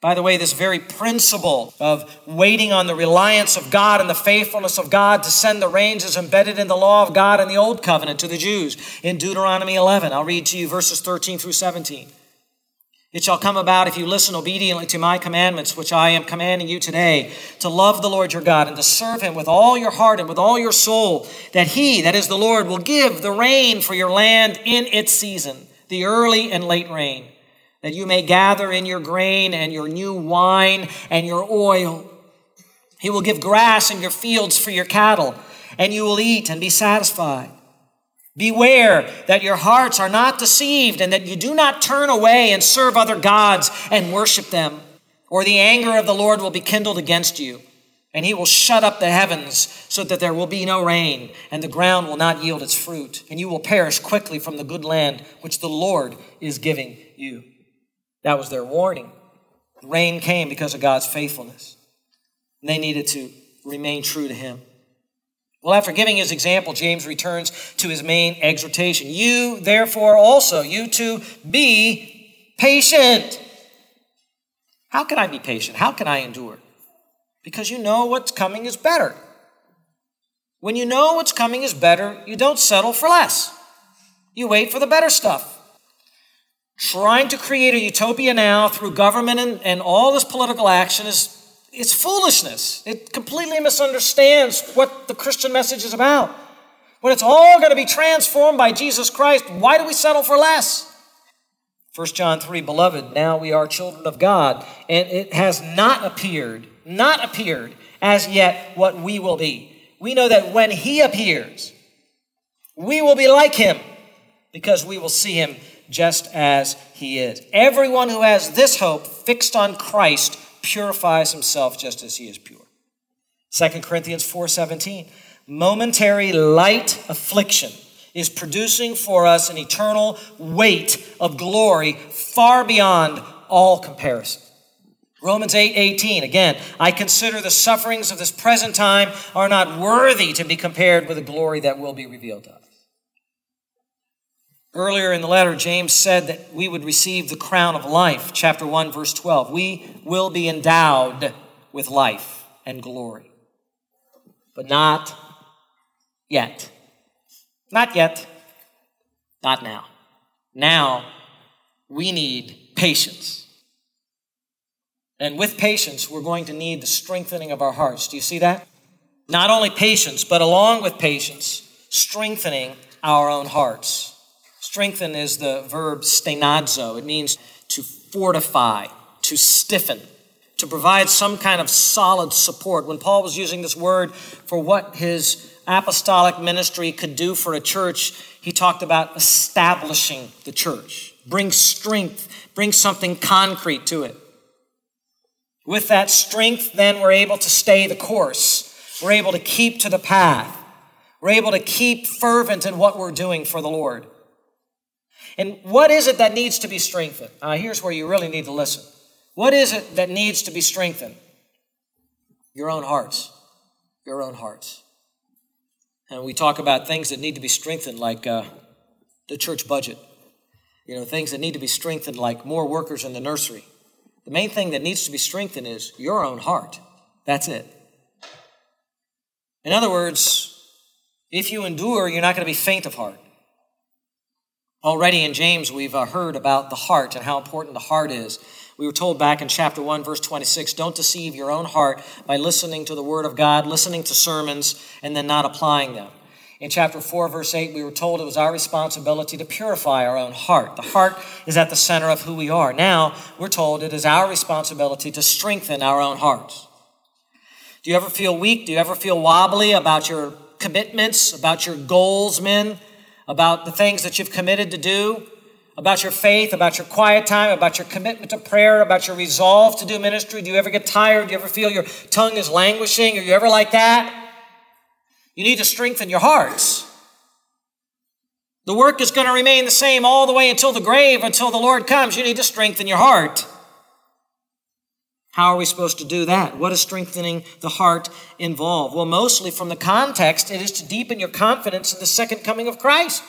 By 0.01 0.15
the 0.15 0.23
way, 0.23 0.37
this 0.37 0.53
very 0.53 0.79
principle 0.79 1.75
of 1.81 2.21
waiting 2.25 2.73
on 2.73 2.87
the 2.87 2.95
reliance 2.95 3.57
of 3.57 3.73
God 3.73 4.01
and 4.01 4.09
the 4.09 4.15
faithfulness 4.15 4.79
of 4.79 4.91
God 4.91 5.25
to 5.25 5.31
send 5.31 5.61
the 5.61 5.67
rains 5.67 6.05
is 6.05 6.17
embedded 6.17 6.57
in 6.57 6.69
the 6.69 6.77
law 6.77 7.05
of 7.05 7.13
God 7.13 7.41
in 7.41 7.49
the 7.49 7.57
Old 7.57 7.83
Covenant 7.83 8.21
to 8.21 8.29
the 8.29 8.37
Jews 8.37 8.77
in 9.03 9.19
Deuteronomy 9.19 9.75
11. 9.75 10.13
I'll 10.13 10.23
read 10.23 10.47
to 10.47 10.59
you 10.59 10.69
verses 10.69 11.01
13 11.01 11.39
through 11.39 11.53
17. 11.53 12.11
It 13.11 13.25
shall 13.25 13.39
come 13.39 13.57
about 13.57 13.89
if 13.89 13.97
you 13.97 14.05
listen 14.05 14.35
obediently 14.35 14.85
to 14.87 14.99
my 14.99 15.17
commandments, 15.17 15.75
which 15.75 15.95
I 15.95 16.11
am 16.11 16.25
commanding 16.25 16.69
you 16.69 16.79
today, 16.79 17.33
to 17.61 17.71
love 17.71 18.03
the 18.03 18.11
Lord 18.11 18.35
your 18.35 18.43
God 18.43 18.69
and 18.69 18.77
to 18.77 18.83
serve 18.83 19.23
him 19.23 19.35
with 19.35 19.49
all 19.49 19.79
your 19.79 19.91
heart 19.91 20.21
and 20.21 20.29
with 20.29 20.37
all 20.37 20.59
your 20.59 20.73
soul, 20.73 21.27
that 21.55 21.69
he, 21.69 22.03
that 22.03 22.15
is 22.15 22.29
the 22.29 22.37
Lord, 22.37 22.67
will 22.67 22.77
give 22.77 23.23
the 23.23 23.33
rain 23.33 23.81
for 23.81 23.95
your 23.95 24.11
land 24.11 24.61
in 24.67 24.85
its 24.89 25.11
season, 25.11 25.57
the 25.89 26.05
early 26.05 26.53
and 26.53 26.65
late 26.65 26.91
rain, 26.91 27.25
that 27.81 27.95
you 27.95 28.05
may 28.05 28.21
gather 28.21 28.71
in 28.71 28.85
your 28.85 29.01
grain 29.01 29.55
and 29.55 29.73
your 29.73 29.89
new 29.89 30.13
wine 30.13 30.89
and 31.09 31.27
your 31.27 31.51
oil. 31.51 32.11
He 33.01 33.09
will 33.09 33.23
give 33.23 33.41
grass 33.41 33.91
in 33.91 34.03
your 34.03 34.11
fields 34.11 34.59
for 34.59 34.71
your 34.71 34.85
cattle, 34.85 35.35
and 35.79 35.95
you 35.95 36.03
will 36.03 36.21
eat 36.21 36.51
and 36.51 36.61
be 36.61 36.69
satisfied. 36.69 37.49
Beware 38.39 39.11
that 39.27 39.43
your 39.43 39.57
hearts 39.57 39.99
are 39.99 40.09
not 40.09 40.39
deceived 40.39 41.01
and 41.01 41.13
that 41.13 41.27
you 41.27 41.35
do 41.35 41.55
not 41.55 41.83
turn 41.83 42.09
away 42.09 42.53
and 42.53 42.63
serve 42.63 42.97
other 42.97 43.19
gods 43.19 43.71
and 43.91 44.13
worship 44.13 44.47
them, 44.47 44.81
or 45.29 45.45
the 45.45 45.59
anger 45.59 45.99
of 45.99 46.07
the 46.07 46.15
Lord 46.15 46.41
will 46.41 46.51
be 46.51 46.61
kindled 46.61 46.99
against 46.99 47.41
you, 47.41 47.61
and 48.15 48.25
he 48.25 48.33
will 48.33 48.47
shut 48.47 48.85
up 48.85 49.01
the 49.01 49.11
heavens 49.11 49.85
so 49.89 50.05
that 50.05 50.21
there 50.21 50.33
will 50.33 50.47
be 50.47 50.65
no 50.65 50.85
rain, 50.85 51.33
and 51.51 51.63
the 51.63 51.69
ground 51.69 52.07
will 52.07 52.17
not 52.17 52.45
yield 52.45 52.63
its 52.63 52.75
fruit, 52.75 53.25
and 53.29 53.41
you 53.41 53.49
will 53.49 53.59
perish 53.59 53.99
quickly 53.99 54.39
from 54.39 54.57
the 54.57 54.65
good 54.65 54.85
land 54.85 55.25
which 55.41 55.59
the 55.59 55.69
Lord 55.69 56.17
is 56.41 56.59
giving 56.59 56.97
you. 57.17 57.43
That 58.23 58.39
was 58.39 58.51
their 58.51 58.65
warning. 58.65 59.11
Rain 59.83 60.21
came 60.21 60.49
because 60.49 60.75
of 60.75 60.81
God's 60.81 61.07
faithfulness. 61.07 61.77
And 62.63 62.69
they 62.69 62.79
needed 62.79 63.09
to 63.09 63.31
remain 63.65 64.03
true 64.03 64.29
to 64.29 64.35
him. 64.35 64.61
Well, 65.63 65.75
after 65.75 65.93
giving 65.93 66.17
his 66.19 66.31
example, 66.31 66.73
James 66.73 67.07
returns 67.07 67.51
to 67.79 67.89
his 67.89 68.03
main 68.03 68.37
exhortation. 68.41 69.09
You, 69.11 69.61
therefore, 69.61 70.17
also, 70.17 70.63
you 70.63 70.89
too, 70.89 71.21
be 71.49 72.55
patient. 72.59 73.43
How 74.89 75.05
can 75.05 75.19
I 75.19 75.27
be 75.27 75.39
patient? 75.39 75.77
How 75.77 75.93
can 75.93 76.07
I 76.07 76.19
endure? 76.19 76.59
because 77.49 77.71
you 77.71 77.79
know 77.79 78.05
what's 78.05 78.31
coming 78.31 78.67
is 78.67 78.77
better. 78.77 79.15
When 80.61 80.77
you 80.77 80.85
know 80.85 81.15
what's 81.15 81.33
coming 81.33 81.63
is 81.63 81.73
better, 81.73 82.23
you 82.27 82.37
don't 82.37 82.59
settle 82.59 82.93
for 82.93 83.09
less. 83.09 83.57
You 84.35 84.49
wait 84.49 84.71
for 84.71 84.79
the 84.79 84.87
better 84.87 85.09
stuff. 85.09 85.59
Trying 86.79 87.29
to 87.29 87.39
create 87.39 87.73
a 87.73 87.81
utopia 87.81 88.35
now 88.35 88.69
through 88.69 88.93
government 88.93 89.41
and, 89.41 89.63
and 89.63 89.81
all 89.81 90.13
this 90.13 90.25
political 90.25 90.69
action 90.69 91.07
is 91.07 91.38
it's 91.79 91.95
foolishness. 91.95 92.83
It 92.85 93.13
completely 93.13 93.61
misunderstands 93.61 94.73
what 94.75 95.07
the 95.07 95.15
Christian 95.15 95.53
message 95.53 95.85
is 95.85 95.95
about. 95.95 96.35
When 97.01 97.13
it's 97.13 97.23
all 97.23 97.61
going 97.61 97.71
to 97.71 97.77
be 97.77 97.85
transformed 97.85 98.59
by 98.59 98.73
Jesus 98.73 99.11
Christ, 99.11 99.49
why 99.49 99.79
do 99.79 99.87
we 99.87 99.93
settle 99.93 100.25
for 100.25 100.37
less? 100.37 100.93
1 101.95 102.09
John 102.09 102.41
3, 102.41 102.63
beloved, 102.63 103.15
now 103.15 103.37
we 103.39 103.53
are 103.53 103.69
children 103.69 104.07
of 104.07 104.19
God, 104.19 104.67
and 104.89 105.09
it 105.09 105.33
has 105.33 105.63
not 105.63 106.05
appeared, 106.05 106.67
not 106.85 107.25
appeared 107.25 107.75
as 108.03 108.27
yet 108.27 108.77
what 108.77 109.01
we 109.01 109.21
will 109.21 109.37
be. 109.37 109.77
We 110.01 110.15
know 110.15 110.29
that 110.29 110.53
when 110.53 110.73
He 110.73 111.01
appears, 111.01 111.73
we 112.77 113.01
will 113.03 113.17
be 113.17 113.29
like 113.29 113.55
Him 113.55 113.79
because 114.53 114.85
we 114.85 114.99
will 114.99 115.09
see 115.09 115.35
Him 115.35 115.55
just 115.91 116.33
as 116.35 116.75
He 116.95 117.21
is. 117.21 117.41
Everyone 117.53 118.09
who 118.09 118.23
has 118.23 118.51
this 118.51 118.79
hope 118.79 119.07
fixed 119.07 119.55
on 119.55 119.77
Christ 119.77 120.37
purifies 120.69 121.33
himself 121.33 121.79
just 121.79 122.03
as 122.03 122.17
he 122.17 122.29
is 122.29 122.37
pure. 122.37 122.61
2 123.51 123.81
Corinthians 123.81 124.23
4:17 124.23 125.09
Momentary 125.47 126.33
light 126.33 127.03
affliction 127.09 127.73
is 128.13 128.29
producing 128.29 128.95
for 128.95 129.27
us 129.27 129.49
an 129.49 129.57
eternal 129.57 130.19
weight 130.37 131.17
of 131.19 131.39
glory 131.39 131.95
far 131.95 132.65
beyond 132.65 133.23
all 133.49 133.79
comparison. 133.79 134.43
Romans 135.23 135.55
8 135.55 135.73
18, 135.75 136.23
again, 136.23 136.57
I 136.79 136.91
consider 136.91 137.41
the 137.41 137.51
sufferings 137.51 138.13
of 138.13 138.19
this 138.19 138.31
present 138.31 138.75
time 138.75 139.09
are 139.35 139.49
not 139.49 139.81
worthy 139.81 140.35
to 140.35 140.45
be 140.45 140.55
compared 140.55 141.09
with 141.09 141.17
the 141.17 141.23
glory 141.23 141.61
that 141.61 141.79
will 141.79 141.95
be 141.95 142.07
revealed 142.07 142.45
to 142.45 142.55
us. 142.55 142.68
Earlier 144.79 145.13
in 145.13 145.23
the 145.23 145.27
letter, 145.27 145.57
James 145.57 145.93
said 145.93 146.29
that 146.29 146.55
we 146.55 146.69
would 146.69 146.85
receive 146.85 147.29
the 147.29 147.37
crown 147.37 147.75
of 147.75 147.85
life, 147.85 148.31
chapter 148.33 148.65
1, 148.65 148.93
verse 148.93 149.13
12. 149.13 149.51
We 149.51 149.85
will 150.05 150.31
be 150.31 150.49
endowed 150.49 151.35
with 151.73 151.91
life 151.91 152.45
and 152.65 152.81
glory, 152.81 153.29
but 154.55 154.69
not 154.69 155.13
yet. 156.29 156.71
Not 157.73 157.97
yet. 157.97 158.25
Not 159.43 159.65
now. 159.65 159.87
Now, 160.55 161.05
we 161.89 162.13
need 162.13 162.57
patience. 162.77 163.49
And 165.19 165.37
with 165.37 165.59
patience, 165.59 166.09
we're 166.09 166.23
going 166.23 166.45
to 166.45 166.53
need 166.53 166.83
the 166.83 166.87
strengthening 166.87 167.51
of 167.51 167.61
our 167.61 167.73
hearts. 167.73 168.07
Do 168.07 168.15
you 168.17 168.23
see 168.23 168.39
that? 168.39 168.69
Not 169.29 169.51
only 169.51 169.71
patience, 169.71 170.23
but 170.23 170.41
along 170.41 170.85
with 170.85 170.99
patience, 170.99 171.69
strengthening 171.91 172.77
our 173.03 173.29
own 173.29 173.47
hearts. 173.47 174.15
Strengthen 174.71 175.15
is 175.15 175.39
the 175.39 175.63
verb 175.63 176.03
stenadzo. 176.03 176.99
It 176.99 177.05
means 177.07 177.39
to 177.69 177.83
fortify, 177.83 178.89
to 179.23 179.35
stiffen, 179.35 179.99
to 180.59 180.67
provide 180.67 181.09
some 181.09 181.39
kind 181.39 181.63
of 181.63 181.71
solid 181.71 182.35
support. 182.35 182.85
When 182.85 182.99
Paul 182.99 183.23
was 183.23 183.35
using 183.35 183.63
this 183.63 183.75
word 183.75 184.13
for 184.13 184.59
what 184.59 184.97
his 184.97 185.59
apostolic 185.67 186.39
ministry 186.39 186.93
could 186.93 187.17
do 187.17 187.35
for 187.35 187.55
a 187.55 187.61
church, 187.61 188.13
he 188.43 188.53
talked 188.53 188.83
about 188.83 189.17
establishing 189.17 190.33
the 190.45 190.53
church. 190.53 191.15
Bring 191.27 191.51
strength, 191.51 192.29
bring 192.55 192.73
something 192.73 193.17
concrete 193.17 193.87
to 193.87 194.03
it. 194.03 194.17
With 195.65 195.89
that 195.89 196.11
strength, 196.11 196.75
then 196.75 197.01
we're 197.01 197.13
able 197.13 197.39
to 197.39 197.49
stay 197.49 197.87
the 197.87 197.97
course. 197.97 199.01
We're 199.03 199.13
able 199.13 199.33
to 199.33 199.39
keep 199.39 199.81
to 199.81 199.89
the 199.89 199.99
path. 199.99 200.55
We're 201.23 201.31
able 201.31 201.53
to 201.53 201.59
keep 201.59 202.07
fervent 202.07 202.67
in 202.67 202.77
what 202.77 202.99
we're 202.99 203.13
doing 203.13 203.47
for 203.47 203.63
the 203.63 203.71
Lord. 203.71 204.05
And 205.39 205.61
what 205.63 205.93
is 205.93 206.09
it 206.09 206.19
that 206.19 206.35
needs 206.35 206.59
to 206.59 206.69
be 206.69 206.79
strengthened? 206.79 207.31
Uh, 207.41 207.57
here's 207.57 207.83
where 207.83 207.93
you 207.93 208.09
really 208.09 208.29
need 208.29 208.45
to 208.47 208.53
listen. 208.53 208.83
What 209.35 209.55
is 209.55 209.73
it 209.73 209.95
that 209.95 210.11
needs 210.11 210.43
to 210.43 210.51
be 210.51 210.61
strengthened? 210.61 211.15
Your 212.55 212.71
own 212.71 212.83
hearts. 212.83 213.31
Your 214.05 214.21
own 214.21 214.35
hearts. 214.35 214.83
And 216.11 216.25
we 216.25 216.35
talk 216.35 216.59
about 216.59 216.89
things 216.89 217.11
that 217.11 217.21
need 217.21 217.37
to 217.37 217.41
be 217.41 217.49
strengthened, 217.49 218.01
like 218.01 218.27
uh, 218.27 218.45
the 219.29 219.37
church 219.37 219.69
budget. 219.69 219.97
You 220.87 220.97
know, 220.97 221.05
things 221.05 221.31
that 221.31 221.39
need 221.39 221.53
to 221.53 221.61
be 221.61 221.67
strengthened, 221.69 222.17
like 222.17 222.45
more 222.45 222.67
workers 222.67 223.05
in 223.05 223.13
the 223.13 223.21
nursery. 223.21 223.65
The 224.25 224.33
main 224.33 224.51
thing 224.51 224.71
that 224.71 224.83
needs 224.83 225.05
to 225.05 225.13
be 225.13 225.19
strengthened 225.19 225.67
is 225.67 225.93
your 225.99 226.25
own 226.25 226.39
heart. 226.39 226.81
That's 227.27 227.47
it. 227.47 227.67
In 229.65 229.73
other 229.73 229.91
words, 229.91 230.67
if 231.31 231.53
you 231.53 231.65
endure, 231.65 232.09
you're 232.09 232.23
not 232.23 232.35
going 232.35 232.45
to 232.45 232.51
be 232.51 232.55
faint 232.55 232.87
of 232.87 232.95
heart. 232.95 233.21
Already 234.85 235.25
in 235.25 235.35
James, 235.35 235.73
we've 235.73 235.95
uh, 235.95 236.07
heard 236.07 236.37
about 236.37 236.71
the 236.71 236.77
heart 236.77 237.17
and 237.17 237.25
how 237.25 237.39
important 237.39 237.75
the 237.75 237.81
heart 237.81 238.13
is. 238.13 238.39
We 238.77 238.87
were 238.87 238.93
told 238.93 239.19
back 239.19 239.43
in 239.43 239.49
chapter 239.49 239.83
1, 239.83 240.05
verse 240.05 240.21
26 240.21 240.73
don't 240.75 240.95
deceive 240.95 241.35
your 241.35 241.51
own 241.51 241.65
heart 241.65 242.01
by 242.27 242.37
listening 242.37 242.85
to 242.85 242.95
the 242.95 243.03
Word 243.03 243.27
of 243.27 243.35
God, 243.35 243.67
listening 243.67 244.05
to 244.05 244.15
sermons, 244.15 244.81
and 245.03 245.17
then 245.17 245.27
not 245.27 245.45
applying 245.45 245.95
them. 245.95 246.07
In 246.61 246.71
chapter 246.71 247.01
4, 247.01 247.29
verse 247.29 247.57
8, 247.57 247.75
we 247.75 247.83
were 247.83 247.91
told 247.91 248.21
it 248.21 248.25
was 248.25 248.37
our 248.37 248.53
responsibility 248.53 249.37
to 249.37 249.45
purify 249.45 250.07
our 250.07 250.17
own 250.17 250.31
heart. 250.31 250.77
The 250.77 250.83
heart 250.83 251.17
is 251.47 251.57
at 251.57 251.71
the 251.71 251.77
center 251.77 252.09
of 252.09 252.23
who 252.23 252.37
we 252.37 252.49
are. 252.49 252.73
Now, 252.73 253.17
we're 253.37 253.49
told 253.49 253.83
it 253.83 253.93
is 253.93 254.07
our 254.07 254.31
responsibility 254.31 255.11
to 255.11 255.23
strengthen 255.23 255.83
our 255.83 256.01
own 256.01 256.19
hearts. 256.19 256.69
Do 257.83 257.91
you 257.91 257.97
ever 257.97 258.11
feel 258.11 258.39
weak? 258.39 258.67
Do 258.67 258.73
you 258.73 258.79
ever 258.79 258.95
feel 258.95 259.21
wobbly 259.21 259.73
about 259.73 260.09
your 260.09 260.35
commitments, 260.61 261.37
about 261.37 261.67
your 261.67 261.77
goals, 261.77 262.41
men? 262.41 262.79
About 263.29 263.67
the 263.67 263.71
things 263.71 264.03
that 264.03 264.19
you've 264.19 264.33
committed 264.33 264.71
to 264.73 264.79
do, 264.79 265.23
about 265.77 266.03
your 266.03 266.11
faith, 266.11 266.53
about 266.53 266.79
your 266.79 266.87
quiet 266.87 267.27
time, 267.27 267.57
about 267.57 267.79
your 267.79 267.87
commitment 267.87 268.31
to 268.31 268.39
prayer, 268.39 268.81
about 268.81 269.07
your 269.07 269.15
resolve 269.17 269.79
to 269.79 269.87
do 269.87 269.99
ministry? 269.99 270.43
Do 270.43 270.51
you 270.51 270.57
ever 270.57 270.71
get 270.71 270.87
tired? 270.87 271.29
Do 271.29 271.33
you 271.33 271.39
ever 271.39 271.47
feel 271.47 271.71
your 271.71 271.85
tongue 272.11 272.37
is 272.37 272.51
languishing? 272.51 273.17
Are 273.19 273.23
you 273.23 273.33
ever 273.33 273.49
like 273.49 273.71
that? 273.73 274.33
You 275.37 275.45
need 275.45 275.59
to 275.59 275.65
strengthen 275.65 276.11
your 276.11 276.19
hearts. 276.19 276.85
The 278.67 278.75
work 278.75 279.01
is 279.01 279.11
going 279.11 279.27
to 279.27 279.33
remain 279.33 279.65
the 279.65 279.71
same 279.71 280.05
all 280.05 280.27
the 280.27 280.33
way 280.33 280.51
until 280.51 280.73
the 280.73 280.81
grave, 280.81 281.23
until 281.23 281.51
the 281.51 281.59
Lord 281.59 281.87
comes. 281.87 282.17
You 282.17 282.25
need 282.25 282.37
to 282.39 282.45
strengthen 282.45 282.87
your 282.87 282.99
heart. 282.99 283.47
How 285.39 285.53
are 285.53 285.57
we 285.57 285.67
supposed 285.67 285.99
to 285.99 286.05
do 286.05 286.25
that? 286.25 286.59
What 286.59 286.71
does 286.71 286.81
strengthening 286.81 287.45
the 287.61 287.69
heart 287.69 288.09
involve? 288.41 288.93
Well, 288.93 289.05
mostly 289.05 289.53
from 289.53 289.69
the 289.69 289.77
context, 289.77 290.51
it 290.51 290.61
is 290.61 290.73
to 290.73 290.89
deepen 290.89 291.21
your 291.21 291.29
confidence 291.29 291.95
in 291.95 292.01
the 292.01 292.07
second 292.07 292.43
coming 292.43 292.67
of 292.67 292.81
Christ. 292.81 293.23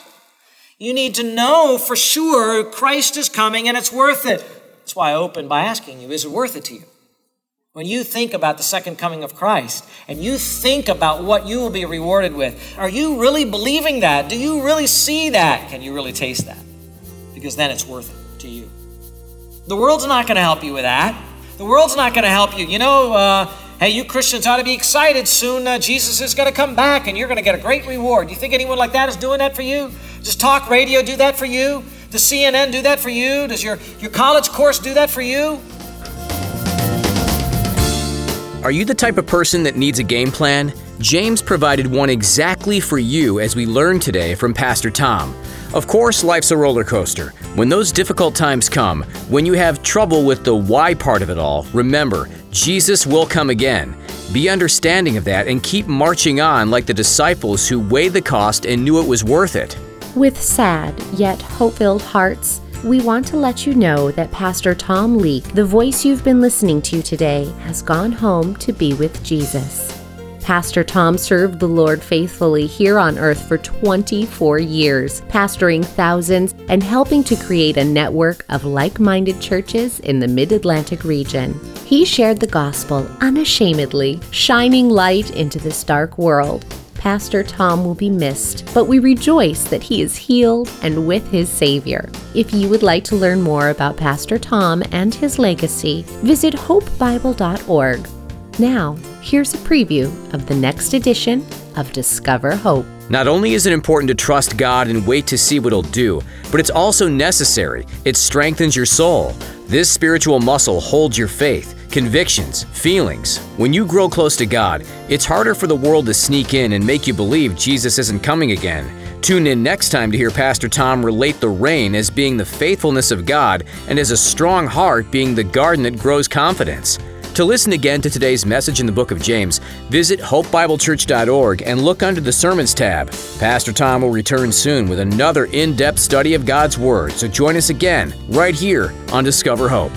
You 0.79 0.91
need 0.91 1.13
to 1.15 1.35
know 1.35 1.77
for 1.77 1.95
sure 1.95 2.63
Christ 2.63 3.15
is 3.15 3.29
coming 3.29 3.67
and 3.67 3.77
it's 3.77 3.93
worth 3.93 4.25
it. 4.25 4.43
That's 4.79 4.95
why 4.95 5.11
I 5.11 5.13
opened 5.13 5.49
by 5.49 5.61
asking 5.61 6.01
you, 6.01 6.09
is 6.09 6.25
it 6.25 6.31
worth 6.31 6.55
it 6.55 6.65
to 6.65 6.73
you? 6.73 6.83
When 7.73 7.85
you 7.85 8.03
think 8.03 8.33
about 8.33 8.57
the 8.57 8.63
second 8.63 8.97
coming 8.97 9.23
of 9.23 9.35
Christ 9.35 9.85
and 10.07 10.19
you 10.19 10.39
think 10.39 10.89
about 10.89 11.23
what 11.23 11.45
you 11.45 11.59
will 11.59 11.69
be 11.69 11.85
rewarded 11.85 12.33
with, 12.33 12.75
are 12.79 12.89
you 12.89 13.21
really 13.21 13.45
believing 13.45 13.99
that? 13.99 14.29
Do 14.29 14.35
you 14.35 14.65
really 14.65 14.87
see 14.87 15.29
that? 15.29 15.69
Can 15.69 15.83
you 15.83 15.93
really 15.93 16.13
taste 16.13 16.47
that? 16.47 16.57
Because 17.35 17.55
then 17.55 17.69
it's 17.69 17.85
worth 17.85 18.09
it 18.09 18.39
to 18.39 18.47
you. 18.47 18.67
The 19.67 19.75
world's 19.75 20.07
not 20.07 20.25
going 20.25 20.37
to 20.37 20.41
help 20.41 20.63
you 20.63 20.73
with 20.73 20.81
that. 20.81 21.28
The 21.59 21.65
world's 21.65 21.97
not 21.97 22.13
going 22.13 22.23
to 22.23 22.29
help 22.29 22.57
you. 22.57 22.65
You 22.65 22.79
know, 22.79 23.11
uh, 23.11 23.45
hey, 23.81 23.89
you 23.89 24.05
Christians 24.05 24.47
ought 24.47 24.59
to 24.59 24.63
be 24.63 24.73
excited. 24.73 25.27
Soon 25.27 25.67
uh, 25.67 25.77
Jesus 25.77 26.21
is 26.21 26.33
going 26.33 26.47
to 26.47 26.55
come 26.55 26.73
back 26.73 27.05
and 27.05 27.17
you're 27.17 27.27
going 27.27 27.35
to 27.35 27.43
get 27.43 27.53
a 27.53 27.57
great 27.57 27.85
reward. 27.85 28.27
Do 28.27 28.33
you 28.33 28.39
think 28.39 28.53
anyone 28.53 28.77
like 28.77 28.93
that 28.93 29.09
is 29.09 29.17
doing 29.17 29.39
that 29.39 29.57
for 29.57 29.61
you? 29.61 29.91
Does 30.23 30.37
talk 30.37 30.69
radio 30.69 31.01
do 31.03 31.17
that 31.17 31.35
for 31.35 31.43
you? 31.43 31.83
Does 32.11 32.21
CNN 32.21 32.71
do 32.71 32.81
that 32.83 33.01
for 33.01 33.09
you? 33.09 33.45
Does 33.45 33.61
your, 33.61 33.77
your 33.99 34.09
college 34.09 34.47
course 34.47 34.79
do 34.79 34.93
that 34.93 35.09
for 35.09 35.21
you? 35.21 35.59
Are 38.63 38.71
you 38.71 38.85
the 38.85 38.95
type 38.95 39.17
of 39.17 39.27
person 39.27 39.61
that 39.63 39.75
needs 39.75 39.99
a 39.99 40.03
game 40.03 40.31
plan? 40.31 40.73
James 40.99 41.41
provided 41.41 41.87
one 41.87 42.09
exactly 42.09 42.79
for 42.79 42.99
you 42.99 43.41
as 43.41 43.57
we 43.57 43.65
learned 43.65 44.01
today 44.01 44.33
from 44.33 44.53
Pastor 44.53 44.89
Tom. 44.89 45.35
Of 45.71 45.85
course, 45.85 46.23
life's 46.23 46.49
a 46.49 46.57
roller 46.57 46.83
coaster. 46.83 47.29
When 47.53 47.69
those 47.69 47.91
difficult 47.91 48.35
times 48.35 48.69
come, 48.69 49.03
when 49.29 49.45
you 49.45 49.53
have 49.53 49.83
trouble 49.83 50.25
with 50.25 50.43
the 50.43 50.55
why 50.55 50.95
part 50.95 51.21
of 51.21 51.29
it 51.29 51.37
all, 51.37 51.67
remember, 51.73 52.27
Jesus 52.49 53.05
will 53.05 53.27
come 53.27 53.51
again. 53.51 53.95
Be 54.33 54.49
understanding 54.49 55.15
of 55.15 55.23
that 55.25 55.47
and 55.47 55.61
keep 55.61 55.85
marching 55.85 56.41
on 56.41 56.71
like 56.71 56.87
the 56.87 56.93
disciples 56.93 57.67
who 57.67 57.79
weighed 57.79 58.13
the 58.13 58.21
cost 58.21 58.65
and 58.65 58.83
knew 58.83 58.99
it 58.99 59.07
was 59.07 59.23
worth 59.23 59.55
it. 59.55 59.77
With 60.15 60.41
sad 60.41 60.99
yet 61.13 61.39
hope 61.39 61.75
filled 61.75 62.01
hearts, 62.01 62.61
we 62.83 63.01
want 63.01 63.27
to 63.27 63.37
let 63.37 63.67
you 63.67 63.75
know 63.75 64.09
that 64.11 64.31
Pastor 64.31 64.73
Tom 64.73 65.17
Leake, 65.17 65.53
the 65.53 65.65
voice 65.65 66.03
you've 66.03 66.23
been 66.23 66.41
listening 66.41 66.81
to 66.83 67.03
today, 67.03 67.45
has 67.59 67.83
gone 67.83 68.11
home 68.11 68.55
to 68.55 68.73
be 68.73 68.95
with 68.95 69.23
Jesus. 69.23 69.88
Pastor 70.49 70.83
Tom 70.83 71.15
served 71.15 71.59
the 71.59 71.67
Lord 71.67 72.01
faithfully 72.01 72.65
here 72.65 72.97
on 72.97 73.19
earth 73.19 73.47
for 73.47 73.59
24 73.59 74.57
years, 74.57 75.21
pastoring 75.29 75.85
thousands 75.85 76.55
and 76.69 76.81
helping 76.81 77.23
to 77.25 77.35
create 77.35 77.77
a 77.77 77.85
network 77.85 78.43
of 78.49 78.65
like 78.65 78.99
minded 78.99 79.39
churches 79.39 79.99
in 79.99 80.17
the 80.17 80.27
Mid 80.27 80.51
Atlantic 80.51 81.03
region. 81.03 81.53
He 81.85 82.03
shared 82.03 82.39
the 82.39 82.47
gospel 82.47 83.07
unashamedly, 83.21 84.19
shining 84.31 84.89
light 84.89 85.29
into 85.35 85.59
this 85.59 85.83
dark 85.83 86.17
world. 86.17 86.65
Pastor 86.95 87.43
Tom 87.43 87.85
will 87.85 87.93
be 87.93 88.09
missed, 88.09 88.67
but 88.73 88.85
we 88.85 88.97
rejoice 88.97 89.65
that 89.65 89.83
he 89.83 90.01
is 90.01 90.17
healed 90.17 90.71
and 90.81 91.05
with 91.05 91.29
his 91.29 91.47
Savior. 91.47 92.09
If 92.33 92.55
you 92.55 92.69
would 92.69 92.81
like 92.81 93.03
to 93.03 93.15
learn 93.15 93.43
more 93.43 93.69
about 93.69 93.97
Pastor 93.97 94.39
Tom 94.39 94.81
and 94.91 95.13
his 95.13 95.37
legacy, 95.37 96.05
visit 96.23 96.55
hopebible.org. 96.55 98.09
Now, 98.59 98.97
here's 99.21 99.53
a 99.53 99.57
preview 99.59 100.07
of 100.33 100.45
the 100.45 100.53
next 100.53 100.93
edition 100.93 101.47
of 101.77 101.93
Discover 101.93 102.57
Hope. 102.57 102.85
Not 103.09 103.25
only 103.25 103.53
is 103.53 103.65
it 103.65 103.71
important 103.71 104.09
to 104.09 104.15
trust 104.15 104.57
God 104.57 104.89
and 104.89 105.07
wait 105.07 105.25
to 105.27 105.37
see 105.37 105.59
what 105.59 105.71
He'll 105.71 105.81
do, 105.81 106.21
but 106.51 106.59
it's 106.59 106.69
also 106.69 107.07
necessary. 107.07 107.85
It 108.03 108.17
strengthens 108.17 108.75
your 108.75 108.85
soul. 108.85 109.31
This 109.67 109.89
spiritual 109.89 110.41
muscle 110.41 110.81
holds 110.81 111.17
your 111.17 111.29
faith, 111.29 111.87
convictions, 111.89 112.65
feelings. 112.65 113.37
When 113.55 113.71
you 113.71 113.85
grow 113.85 114.09
close 114.09 114.35
to 114.35 114.45
God, 114.45 114.85
it's 115.07 115.23
harder 115.23 115.55
for 115.55 115.67
the 115.67 115.75
world 115.75 116.05
to 116.07 116.13
sneak 116.13 116.53
in 116.53 116.73
and 116.73 116.85
make 116.85 117.07
you 117.07 117.13
believe 117.13 117.55
Jesus 117.55 117.97
isn't 117.97 118.19
coming 118.19 118.51
again. 118.51 119.21
Tune 119.21 119.47
in 119.47 119.63
next 119.63 119.87
time 119.87 120.11
to 120.11 120.17
hear 120.17 120.31
Pastor 120.31 120.67
Tom 120.67 121.05
relate 121.05 121.39
the 121.39 121.47
rain 121.47 121.95
as 121.95 122.09
being 122.09 122.35
the 122.35 122.45
faithfulness 122.45 123.09
of 123.09 123.25
God 123.25 123.63
and 123.87 123.97
as 123.97 124.11
a 124.11 124.17
strong 124.17 124.67
heart 124.67 125.09
being 125.11 125.33
the 125.33 125.45
garden 125.45 125.83
that 125.83 125.97
grows 125.97 126.27
confidence. 126.27 126.99
To 127.39 127.45
listen 127.45 127.71
again 127.71 128.01
to 128.01 128.09
today's 128.09 128.45
message 128.45 128.81
in 128.81 128.85
the 128.85 128.91
book 128.91 129.11
of 129.11 129.21
James, 129.21 129.59
visit 129.87 130.19
hopebiblechurch.org 130.19 131.61
and 131.61 131.81
look 131.81 132.03
under 132.03 132.19
the 132.19 132.33
Sermons 132.33 132.73
tab. 132.73 133.09
Pastor 133.39 133.71
Tom 133.71 134.01
will 134.01 134.09
return 134.09 134.51
soon 134.51 134.89
with 134.89 134.99
another 134.99 135.45
in 135.45 135.73
depth 135.73 135.99
study 135.99 136.33
of 136.33 136.45
God's 136.45 136.77
Word, 136.77 137.13
so 137.13 137.29
join 137.29 137.55
us 137.55 137.69
again 137.69 138.13
right 138.27 138.53
here 138.53 138.93
on 139.13 139.23
Discover 139.23 139.69
Hope. 139.69 139.93